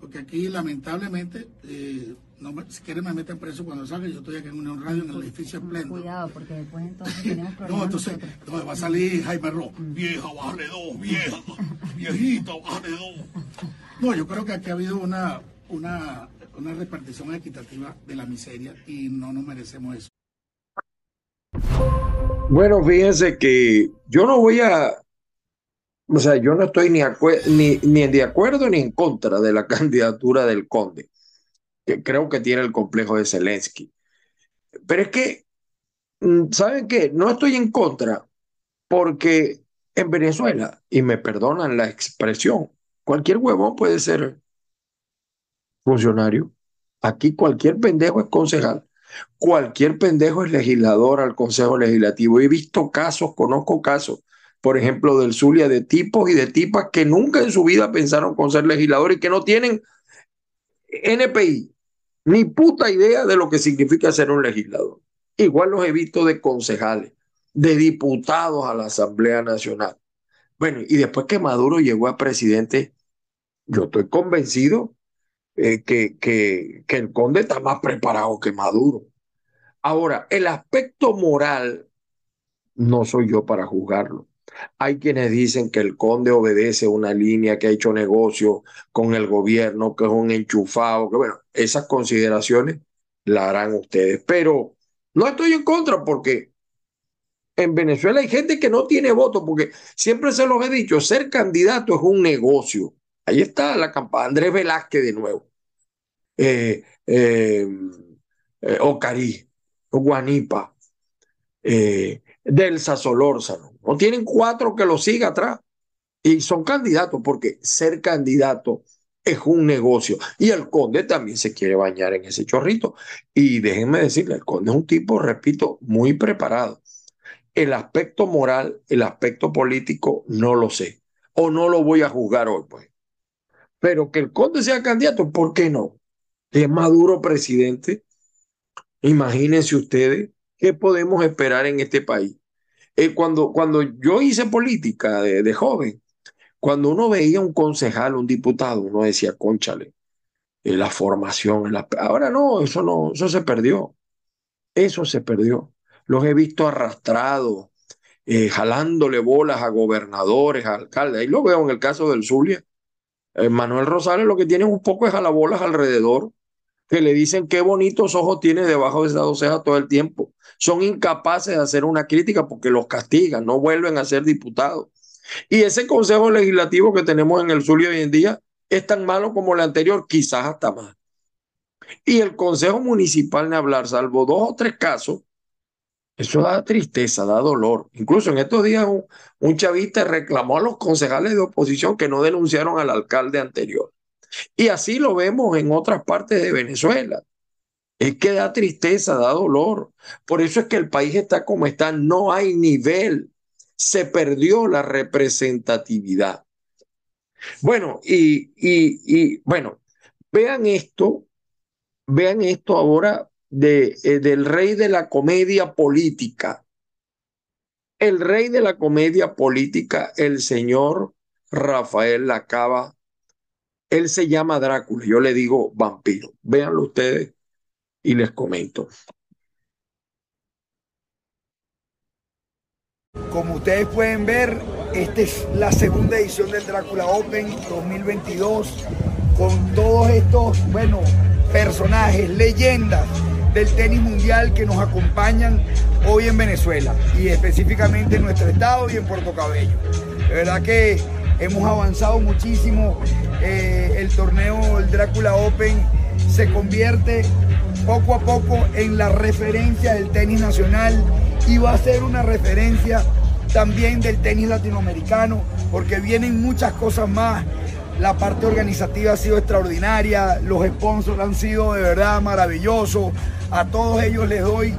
porque 0.00 0.18
aquí 0.18 0.48
lamentablemente, 0.48 1.48
eh, 1.64 2.14
no 2.40 2.52
si 2.68 2.82
quieren 2.82 3.04
me 3.04 3.14
meten 3.14 3.38
preso 3.38 3.64
cuando 3.64 3.86
salga, 3.86 4.06
yo 4.08 4.18
estoy 4.18 4.36
aquí 4.36 4.48
en 4.48 4.58
Unión 4.58 4.82
Radio 4.82 5.04
en 5.04 5.10
el 5.10 5.22
edificio 5.22 5.58
Esplendor. 5.58 6.00
Cuidado, 6.00 6.28
porque 6.28 6.54
después 6.54 6.84
entonces 6.84 7.22
tenemos 7.22 7.54
problemas. 7.54 7.78
no, 7.78 7.84
entonces 7.84 8.18
va 8.68 8.72
a 8.72 8.76
salir 8.76 9.24
Jaime 9.24 9.50
Ro, 9.50 9.72
mm. 9.76 9.94
vieja, 9.94 10.32
bájale 10.32 10.66
dos, 10.66 11.00
vieja, 11.00 11.36
viejita, 11.96 12.52
bájale 12.56 12.90
dos. 12.90 13.26
No, 14.00 14.14
yo 14.14 14.26
creo 14.26 14.44
que 14.44 14.52
aquí 14.52 14.70
ha 14.70 14.74
habido 14.74 14.98
una, 14.98 15.40
una, 15.68 16.28
una 16.58 16.74
repartición 16.74 17.34
equitativa 17.34 17.96
de 18.06 18.16
la 18.16 18.26
miseria 18.26 18.74
y 18.86 19.08
no 19.08 19.32
nos 19.32 19.44
merecemos 19.44 19.96
eso. 19.96 20.08
Bueno, 22.50 22.84
fíjense 22.84 23.38
que 23.38 23.90
yo 24.06 24.26
no 24.26 24.38
voy 24.40 24.60
a 24.60 24.92
o 26.06 26.18
sea, 26.18 26.36
yo 26.36 26.54
no 26.54 26.64
estoy 26.64 26.90
ni, 26.90 27.00
ni, 27.48 27.78
ni 27.78 28.06
de 28.08 28.22
acuerdo 28.22 28.68
ni 28.68 28.80
en 28.80 28.92
contra 28.92 29.40
de 29.40 29.52
la 29.52 29.66
candidatura 29.68 30.46
del 30.46 30.68
conde, 30.68 31.10
que 31.86 32.02
creo 32.02 32.28
que 32.28 32.40
tiene 32.40 32.62
el 32.62 32.72
complejo 32.72 33.16
de 33.16 33.26
Zelensky. 33.26 33.92
Pero 34.86 35.02
es 35.02 35.08
que, 35.08 35.46
mm, 36.20 36.52
¿saben 36.52 36.88
qué? 36.88 37.10
No 37.14 37.30
estoy 37.30 37.56
en 37.56 37.70
contra 37.70 38.26
porque 38.88 39.64
en 39.94 40.10
Venezuela, 40.10 40.82
y 40.90 41.02
me 41.02 41.18
perdonan 41.18 41.76
la 41.76 41.88
expresión, 41.88 42.70
cualquier 43.04 43.38
huevón 43.38 43.76
puede 43.76 43.98
ser 44.00 44.40
funcionario. 45.84 46.52
Aquí 47.02 47.34
cualquier 47.34 47.78
pendejo 47.78 48.20
es 48.20 48.28
concejal. 48.28 48.86
Cualquier 49.38 49.98
pendejo 49.98 50.44
es 50.44 50.52
legislador 50.52 51.20
al 51.20 51.36
Consejo 51.36 51.78
Legislativo. 51.78 52.40
He 52.40 52.48
visto 52.48 52.90
casos, 52.90 53.34
conozco 53.36 53.82
casos 53.82 54.23
por 54.64 54.78
ejemplo, 54.78 55.18
del 55.18 55.34
Zulia, 55.34 55.68
de 55.68 55.82
tipos 55.82 56.30
y 56.30 56.32
de 56.32 56.46
tipas 56.46 56.86
que 56.90 57.04
nunca 57.04 57.42
en 57.42 57.52
su 57.52 57.64
vida 57.64 57.92
pensaron 57.92 58.34
con 58.34 58.50
ser 58.50 58.64
legisladores 58.64 59.18
y 59.18 59.20
que 59.20 59.28
no 59.28 59.42
tienen 59.42 59.82
NPI, 60.88 61.70
ni 62.24 62.46
puta 62.46 62.90
idea 62.90 63.26
de 63.26 63.36
lo 63.36 63.50
que 63.50 63.58
significa 63.58 64.10
ser 64.10 64.30
un 64.30 64.42
legislador. 64.42 65.02
Igual 65.36 65.68
los 65.68 65.84
he 65.84 65.92
visto 65.92 66.24
de 66.24 66.40
concejales, 66.40 67.12
de 67.52 67.76
diputados 67.76 68.64
a 68.64 68.72
la 68.72 68.86
Asamblea 68.86 69.42
Nacional. 69.42 69.98
Bueno, 70.58 70.80
y 70.80 70.96
después 70.96 71.26
que 71.26 71.38
Maduro 71.38 71.78
llegó 71.80 72.08
a 72.08 72.16
presidente, 72.16 72.94
yo 73.66 73.84
estoy 73.84 74.08
convencido 74.08 74.96
eh, 75.56 75.82
que, 75.82 76.16
que, 76.16 76.84
que 76.86 76.96
el 76.96 77.12
conde 77.12 77.40
está 77.40 77.60
más 77.60 77.80
preparado 77.80 78.40
que 78.40 78.52
Maduro. 78.52 79.04
Ahora, 79.82 80.26
el 80.30 80.46
aspecto 80.46 81.12
moral 81.12 81.86
no 82.74 83.04
soy 83.04 83.30
yo 83.30 83.44
para 83.44 83.66
juzgarlo. 83.66 84.26
Hay 84.78 84.98
quienes 84.98 85.30
dicen 85.30 85.70
que 85.70 85.80
el 85.80 85.96
conde 85.96 86.30
obedece 86.30 86.86
una 86.86 87.14
línea 87.14 87.58
que 87.58 87.68
ha 87.68 87.70
hecho 87.70 87.92
negocio 87.92 88.64
con 88.92 89.14
el 89.14 89.26
gobierno, 89.26 89.96
que 89.96 90.04
es 90.04 90.10
un 90.10 90.30
enchufado, 90.30 91.10
que 91.10 91.16
bueno, 91.16 91.34
esas 91.52 91.86
consideraciones 91.86 92.78
la 93.24 93.50
harán 93.50 93.74
ustedes. 93.74 94.22
Pero 94.26 94.76
no 95.14 95.26
estoy 95.28 95.52
en 95.52 95.62
contra 95.64 96.04
porque 96.04 96.52
en 97.56 97.74
Venezuela 97.74 98.20
hay 98.20 98.28
gente 98.28 98.58
que 98.58 98.70
no 98.70 98.86
tiene 98.86 99.12
voto, 99.12 99.44
porque 99.44 99.70
siempre 99.96 100.32
se 100.32 100.46
los 100.46 100.64
he 100.64 100.70
dicho, 100.70 101.00
ser 101.00 101.30
candidato 101.30 101.94
es 101.94 102.00
un 102.02 102.22
negocio. 102.22 102.94
Ahí 103.26 103.40
está 103.40 103.76
la 103.76 103.92
campaña, 103.92 104.26
Andrés 104.26 104.52
Velázquez 104.52 105.02
de 105.04 105.12
nuevo. 105.12 105.48
Eh, 106.36 106.84
eh, 107.06 107.66
eh 108.60 108.78
Ocarí, 108.80 109.48
Guanipa, 109.90 110.74
eh, 111.62 112.22
Delsa 112.44 112.96
Solórzano. 112.96 113.73
No 113.86 113.96
tienen 113.96 114.24
cuatro 114.24 114.74
que 114.74 114.86
lo 114.86 114.98
siga 114.98 115.28
atrás. 115.28 115.60
Y 116.22 116.40
son 116.40 116.64
candidatos 116.64 117.20
porque 117.22 117.58
ser 117.62 118.00
candidato 118.00 118.82
es 119.24 119.38
un 119.44 119.66
negocio. 119.66 120.18
Y 120.38 120.50
el 120.50 120.70
conde 120.70 121.04
también 121.04 121.36
se 121.36 121.54
quiere 121.54 121.74
bañar 121.74 122.14
en 122.14 122.24
ese 122.24 122.46
chorrito. 122.46 122.94
Y 123.34 123.60
déjenme 123.60 124.00
decirle, 124.00 124.36
el 124.36 124.44
conde 124.44 124.70
es 124.70 124.76
un 124.76 124.86
tipo, 124.86 125.18
repito, 125.18 125.78
muy 125.82 126.14
preparado. 126.14 126.82
El 127.54 127.72
aspecto 127.72 128.26
moral, 128.26 128.80
el 128.88 129.02
aspecto 129.02 129.52
político, 129.52 130.24
no 130.28 130.54
lo 130.54 130.70
sé. 130.70 131.02
O 131.34 131.50
no 131.50 131.68
lo 131.68 131.84
voy 131.84 132.02
a 132.02 132.08
juzgar 132.08 132.48
hoy, 132.48 132.64
pues. 132.68 132.90
Pero 133.78 134.10
que 134.10 134.20
el 134.20 134.32
conde 134.32 134.62
sea 134.62 134.82
candidato, 134.82 135.30
¿por 135.30 135.54
qué 135.54 135.70
no? 135.70 135.98
Es 136.50 136.68
Maduro 136.68 137.20
presidente. 137.20 138.04
Imagínense 139.02 139.76
ustedes 139.76 140.30
qué 140.56 140.74
podemos 140.74 141.24
esperar 141.24 141.66
en 141.66 141.80
este 141.80 142.00
país. 142.00 142.36
Eh, 142.96 143.14
cuando, 143.14 143.52
cuando 143.52 143.82
yo 143.82 144.22
hice 144.22 144.46
política 144.46 145.22
de, 145.22 145.52
joven, 145.54 146.02
cuando 146.60 146.90
uno 146.90 147.08
veía 147.10 147.40
un 147.40 147.52
concejal, 147.52 148.16
un 148.16 148.26
diputado, 148.26 148.82
uno 148.82 149.04
decía, 149.04 149.34
conchale, 149.36 149.94
eh, 150.64 150.76
la 150.76 150.90
formación. 150.90 151.72
La... 151.72 151.88
Ahora 151.98 152.30
no, 152.30 152.62
eso 152.62 152.82
no, 152.82 153.12
eso 153.14 153.28
se 153.28 153.42
perdió. 153.42 153.96
Eso 154.74 155.04
se 155.04 155.20
perdió. 155.22 155.72
Los 156.06 156.24
he 156.24 156.34
visto 156.34 156.68
arrastrados, 156.68 157.68
eh, 158.26 158.48
jalándole 158.50 159.20
bolas 159.20 159.62
a 159.62 159.68
gobernadores, 159.70 160.66
a 160.66 160.74
alcaldes. 160.76 161.22
Ahí 161.22 161.28
lo 161.28 161.42
veo 161.42 161.62
en 161.64 161.70
el 161.70 161.78
caso 161.80 162.10
del 162.10 162.24
Zulia. 162.24 162.64
Manuel 163.50 163.86
Rosales 163.86 164.26
lo 164.26 164.36
que 164.36 164.46
tiene 164.46 164.64
un 164.64 164.80
poco 164.82 165.06
es 165.06 165.12
jalabolas 165.12 165.60
alrededor, 165.62 166.32
que 166.88 167.00
le 167.00 167.14
dicen 167.14 167.48
qué 167.48 167.60
bonitos 167.60 168.14
ojos 168.14 168.40
tiene 168.40 168.62
debajo 168.62 169.02
de 169.02 169.08
esas 169.08 169.22
dos 169.22 169.64
todo 169.64 169.76
el 169.76 169.88
tiempo 169.88 170.34
son 170.58 170.82
incapaces 170.82 171.56
de 171.56 171.62
hacer 171.62 171.84
una 171.84 172.06
crítica 172.06 172.46
porque 172.46 172.70
los 172.70 172.86
castigan, 172.86 173.44
no 173.44 173.60
vuelven 173.60 173.98
a 173.98 174.04
ser 174.04 174.24
diputados. 174.24 174.88
Y 175.48 175.62
ese 175.62 175.86
consejo 175.86 176.30
legislativo 176.30 176.92
que 176.92 177.02
tenemos 177.02 177.42
en 177.42 177.50
el 177.50 177.62
sur 177.62 177.80
hoy 177.80 178.00
en 178.00 178.10
día 178.10 178.40
es 178.68 178.86
tan 178.86 179.04
malo 179.04 179.32
como 179.32 179.54
el 179.54 179.60
anterior, 179.60 180.06
quizás 180.08 180.46
hasta 180.46 180.72
más. 180.72 180.96
Y 182.04 182.20
el 182.20 182.36
consejo 182.36 182.80
municipal 182.80 183.50
de 183.50 183.56
hablar, 183.56 183.86
salvo 183.88 184.24
dos 184.26 184.50
o 184.50 184.54
tres 184.56 184.76
casos, 184.78 185.22
eso 186.16 186.42
da 186.42 186.64
tristeza, 186.64 187.24
da 187.24 187.40
dolor. 187.40 187.90
Incluso 187.92 188.30
en 188.30 188.38
estos 188.38 188.62
días 188.62 188.86
un 189.40 189.56
chavista 189.56 190.04
reclamó 190.04 190.58
a 190.58 190.60
los 190.62 190.78
concejales 190.78 191.32
de 191.34 191.40
oposición 191.40 191.96
que 191.96 192.08
no 192.08 192.22
denunciaron 192.22 192.78
al 192.78 192.90
alcalde 192.90 193.40
anterior. 193.40 193.92
Y 194.56 194.68
así 194.68 194.98
lo 194.98 195.14
vemos 195.14 195.56
en 195.56 195.72
otras 195.72 196.04
partes 196.04 196.42
de 196.42 196.52
Venezuela. 196.52 197.22
Es 197.98 198.16
que 198.16 198.32
da 198.32 198.52
tristeza, 198.52 199.16
da 199.16 199.30
dolor. 199.30 199.92
Por 200.26 200.42
eso 200.42 200.60
es 200.60 200.66
que 200.66 200.76
el 200.76 200.90
país 200.90 201.14
está 201.14 201.44
como 201.44 201.66
está. 201.66 201.92
No 201.92 202.32
hay 202.32 202.54
nivel. 202.54 203.30
Se 203.76 204.04
perdió 204.04 204.66
la 204.66 204.82
representatividad. 204.82 206.44
Bueno, 207.60 208.00
y, 208.04 208.52
y, 208.56 209.38
bueno, 209.44 209.80
vean 210.32 210.66
esto, 210.66 211.26
vean 212.06 212.42
esto 212.42 212.76
ahora 212.76 213.30
de, 213.50 213.96
eh, 214.02 214.18
del 214.20 214.44
rey 214.44 214.74
de 214.74 214.88
la 214.88 215.08
comedia 215.08 215.74
política. 215.74 216.64
El 217.98 218.20
rey 218.20 218.48
de 218.48 218.60
la 218.60 218.76
comedia 218.76 219.34
política, 219.34 220.12
el 220.16 220.40
señor 220.40 221.14
Rafael 221.50 222.26
Lacaba, 222.26 222.96
él 223.90 224.08
se 224.08 224.28
llama 224.28 224.60
Drácula, 224.60 225.04
yo 225.06 225.20
le 225.20 225.34
digo 225.34 225.72
vampiro. 225.74 226.32
Véanlo 226.42 226.82
ustedes 226.82 227.34
y 228.02 228.14
les 228.14 228.30
comento. 228.32 228.88
Como 233.30 233.54
ustedes 233.54 233.86
pueden 233.88 234.26
ver, 234.26 234.60
esta 234.92 235.20
es 235.20 235.46
la 235.54 235.72
segunda 235.72 236.18
edición 236.18 236.50
del 236.50 236.66
Drácula 236.66 237.06
Open 237.06 237.50
2022 237.68 238.84
con 239.36 239.74
todos 239.74 240.10
estos, 240.10 240.72
bueno, 240.72 241.00
personajes, 241.52 242.28
leyendas 242.30 243.06
del 243.52 243.68
tenis 243.74 244.00
mundial 244.00 244.52
que 244.52 244.66
nos 244.66 244.78
acompañan 244.78 245.62
hoy 246.08 246.26
en 246.26 246.36
Venezuela 246.36 246.94
y 247.18 247.28
específicamente 247.28 248.16
en 248.16 248.22
nuestro 248.22 248.48
estado 248.48 248.90
y 248.90 248.96
en 248.96 249.04
Puerto 249.04 249.32
Cabello. 249.32 249.76
De 250.28 250.34
verdad 250.34 250.62
que 250.62 251.00
hemos 251.38 251.64
avanzado 251.64 252.18
muchísimo. 252.20 253.00
Eh, 253.46 253.96
el 253.98 254.08
torneo, 254.08 254.78
el 254.78 254.90
Drácula 254.90 255.34
Open, 255.34 255.76
se 256.30 256.50
convierte 256.50 257.26
poco 257.84 258.14
a 258.14 258.20
poco 258.20 258.58
en 258.74 258.96
la 258.96 259.10
referencia 259.10 259.92
del 259.92 260.08
tenis 260.08 260.40
nacional 260.40 261.04
y 261.46 261.58
va 261.58 261.74
a 261.74 261.78
ser 261.78 262.02
una 262.02 262.22
referencia 262.22 263.04
también 263.52 264.00
del 264.00 264.16
tenis 264.16 264.48
latinoamericano, 264.48 265.42
porque 265.70 266.00
vienen 266.00 266.40
muchas 266.40 266.72
cosas 266.72 267.06
más. 267.06 267.44
La 268.00 268.16
parte 268.16 268.46
organizativa 268.46 269.12
ha 269.12 269.16
sido 269.18 269.36
extraordinaria, 269.36 270.40
los 270.42 270.66
sponsors 270.66 271.20
han 271.20 271.34
sido 271.34 271.74
de 271.74 271.82
verdad 271.82 272.22
maravillosos. 272.22 273.12
A 273.50 273.66
todos 273.66 274.02
ellos 274.02 274.26
les 274.26 274.40
doy 274.40 274.74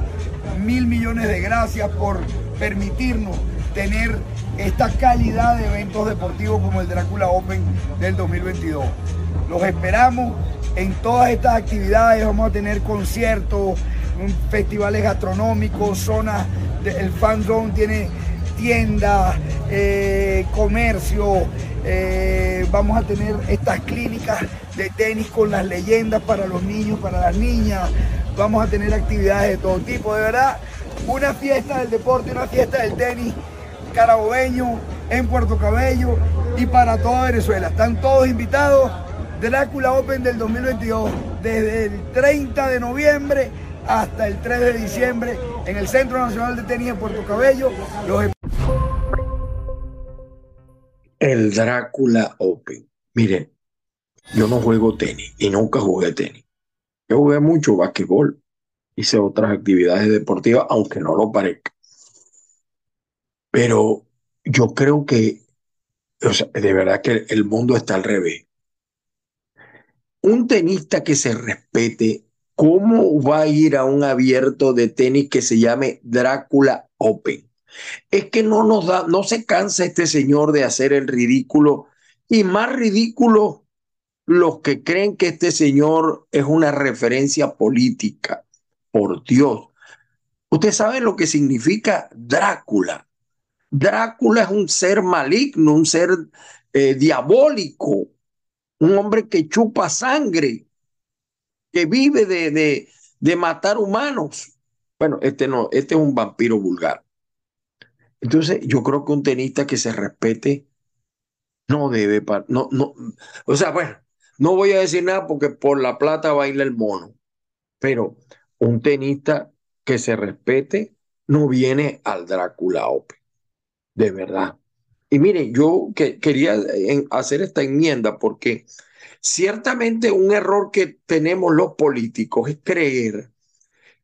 mil 0.58 0.88
millones 0.88 1.28
de 1.28 1.40
gracias 1.40 1.88
por 1.90 2.18
permitirnos 2.58 3.36
tener 3.74 4.18
esta 4.58 4.90
calidad 4.90 5.56
de 5.56 5.66
eventos 5.66 6.08
deportivos 6.08 6.60
como 6.60 6.80
el 6.80 6.88
Drácula 6.88 7.28
Open 7.28 7.62
del 8.00 8.16
2022. 8.16 8.84
Los 9.48 9.62
esperamos 9.62 10.34
en 10.76 10.92
todas 10.94 11.30
estas 11.30 11.56
actividades, 11.56 12.24
vamos 12.24 12.50
a 12.50 12.52
tener 12.52 12.80
conciertos, 12.82 13.78
festivales 14.50 15.02
gastronómicos, 15.02 15.98
zonas, 15.98 16.46
el 16.84 17.10
fan 17.10 17.44
tiene 17.74 18.08
tiendas, 18.56 19.36
eh, 19.70 20.46
comercio, 20.54 21.46
eh, 21.84 22.66
vamos 22.70 22.98
a 22.98 23.02
tener 23.02 23.36
estas 23.48 23.80
clínicas 23.80 24.40
de 24.76 24.90
tenis 24.90 25.28
con 25.28 25.50
las 25.50 25.64
leyendas 25.64 26.22
para 26.22 26.46
los 26.46 26.62
niños, 26.62 26.98
para 26.98 27.20
las 27.20 27.36
niñas, 27.36 27.90
vamos 28.36 28.64
a 28.64 28.70
tener 28.70 28.92
actividades 28.92 29.52
de 29.52 29.56
todo 29.58 29.78
tipo, 29.78 30.14
de 30.14 30.22
verdad, 30.22 30.58
una 31.06 31.34
fiesta 31.34 31.78
del 31.78 31.90
deporte, 31.90 32.32
una 32.32 32.46
fiesta 32.46 32.82
del 32.82 32.94
tenis 32.94 33.34
carabobeño 33.96 34.78
en 35.08 35.26
Puerto 35.26 35.56
Cabello 35.56 36.18
y 36.58 36.66
para 36.66 36.98
toda 36.98 37.30
Venezuela. 37.30 37.68
Están 37.68 37.98
todos 38.00 38.28
invitados. 38.28 38.92
Drácula 39.40 39.92
Open 39.94 40.22
del 40.22 40.38
2022, 40.38 41.10
desde 41.42 41.86
el 41.86 42.12
30 42.12 42.68
de 42.68 42.80
noviembre 42.80 43.50
hasta 43.86 44.28
el 44.28 44.40
3 44.40 44.60
de 44.60 44.72
diciembre 44.74 45.38
en 45.66 45.76
el 45.76 45.88
Centro 45.88 46.18
Nacional 46.18 46.56
de 46.56 46.62
Tenis 46.62 46.88
en 46.88 46.96
Puerto 46.96 47.22
Cabello. 47.26 47.70
Los 48.06 48.30
el 51.18 51.54
Drácula 51.54 52.36
Open. 52.38 52.88
Mire, 53.14 53.50
yo 54.34 54.46
no 54.48 54.60
juego 54.60 54.96
tenis 54.96 55.34
y 55.38 55.48
nunca 55.50 55.80
jugué 55.80 56.12
tenis. 56.12 56.44
Yo 57.08 57.18
jugué 57.18 57.40
mucho 57.40 57.76
basquetbol, 57.76 58.42
hice 58.94 59.18
otras 59.18 59.52
actividades 59.52 60.10
deportivas, 60.10 60.66
aunque 60.68 61.00
no 61.00 61.14
lo 61.14 61.32
parezca. 61.32 61.75
Pero 63.50 64.06
yo 64.44 64.74
creo 64.74 65.06
que, 65.06 65.42
o 66.22 66.32
sea, 66.32 66.48
de 66.52 66.72
verdad 66.72 67.02
que 67.02 67.26
el 67.28 67.44
mundo 67.44 67.76
está 67.76 67.94
al 67.94 68.04
revés. 68.04 68.46
Un 70.20 70.48
tenista 70.48 71.04
que 71.04 71.14
se 71.14 71.34
respete, 71.34 72.26
¿cómo 72.54 73.22
va 73.22 73.42
a 73.42 73.46
ir 73.46 73.76
a 73.76 73.84
un 73.84 74.02
abierto 74.04 74.72
de 74.72 74.88
tenis 74.88 75.30
que 75.30 75.42
se 75.42 75.58
llame 75.58 76.00
Drácula 76.02 76.88
Open? 76.98 77.46
es 78.10 78.26
que 78.26 78.42
no 78.42 78.64
nos 78.64 78.86
da, 78.86 79.06
no 79.06 79.22
se 79.22 79.44
cansa 79.44 79.84
este 79.84 80.06
señor 80.06 80.52
de 80.52 80.64
hacer 80.64 80.92
el 80.92 81.08
ridículo 81.08 81.86
y 82.28 82.44
más 82.44 82.72
ridículo 82.74 83.64
los 84.26 84.60
que 84.60 84.82
creen 84.82 85.16
que 85.16 85.28
este 85.28 85.52
señor 85.52 86.26
es 86.32 86.44
una 86.44 86.72
referencia 86.72 87.54
política. 87.56 88.42
Por 88.90 89.22
Dios. 89.24 89.68
Usted 90.48 90.72
sabe 90.72 91.00
lo 91.00 91.16
que 91.16 91.26
significa 91.26 92.08
Drácula. 92.14 93.05
Drácula 93.78 94.42
es 94.42 94.50
un 94.50 94.68
ser 94.68 95.02
maligno, 95.02 95.74
un 95.74 95.86
ser 95.86 96.10
eh, 96.72 96.94
diabólico, 96.94 98.08
un 98.80 98.98
hombre 98.98 99.28
que 99.28 99.48
chupa 99.48 99.88
sangre, 99.90 100.66
que 101.72 101.86
vive 101.86 102.24
de, 102.26 102.50
de, 102.50 102.88
de 103.20 103.36
matar 103.36 103.78
humanos. 103.78 104.52
Bueno, 104.98 105.18
este 105.22 105.46
no, 105.46 105.68
este 105.72 105.94
es 105.94 106.00
un 106.00 106.14
vampiro 106.14 106.58
vulgar. 106.58 107.04
Entonces, 108.20 108.60
yo 108.66 108.82
creo 108.82 109.04
que 109.04 109.12
un 109.12 109.22
tenista 109.22 109.66
que 109.66 109.76
se 109.76 109.92
respete 109.92 110.66
no 111.68 111.88
debe, 111.90 112.24
no, 112.48 112.68
no, 112.70 112.94
o 113.46 113.56
sea, 113.56 113.70
bueno, 113.70 113.96
no 114.38 114.54
voy 114.56 114.72
a 114.72 114.80
decir 114.80 115.02
nada 115.04 115.26
porque 115.26 115.50
por 115.50 115.80
la 115.80 115.98
plata 115.98 116.32
baila 116.32 116.62
el 116.62 116.74
mono, 116.74 117.14
pero 117.78 118.16
un 118.58 118.82
tenista 118.82 119.52
que 119.84 119.98
se 119.98 120.16
respete 120.16 120.96
no 121.28 121.48
viene 121.48 122.00
al 122.04 122.26
Drácula 122.26 122.88
Open, 122.88 123.18
de 123.96 124.10
verdad. 124.12 124.56
Y 125.10 125.18
mire, 125.18 125.50
yo 125.52 125.90
que, 125.96 126.18
quería 126.20 126.56
hacer 127.10 127.42
esta 127.42 127.62
enmienda 127.62 128.18
porque 128.18 128.66
ciertamente 129.20 130.10
un 130.12 130.32
error 130.32 130.70
que 130.72 130.98
tenemos 131.06 131.54
los 131.54 131.74
políticos 131.74 132.50
es 132.50 132.58
creer 132.62 133.30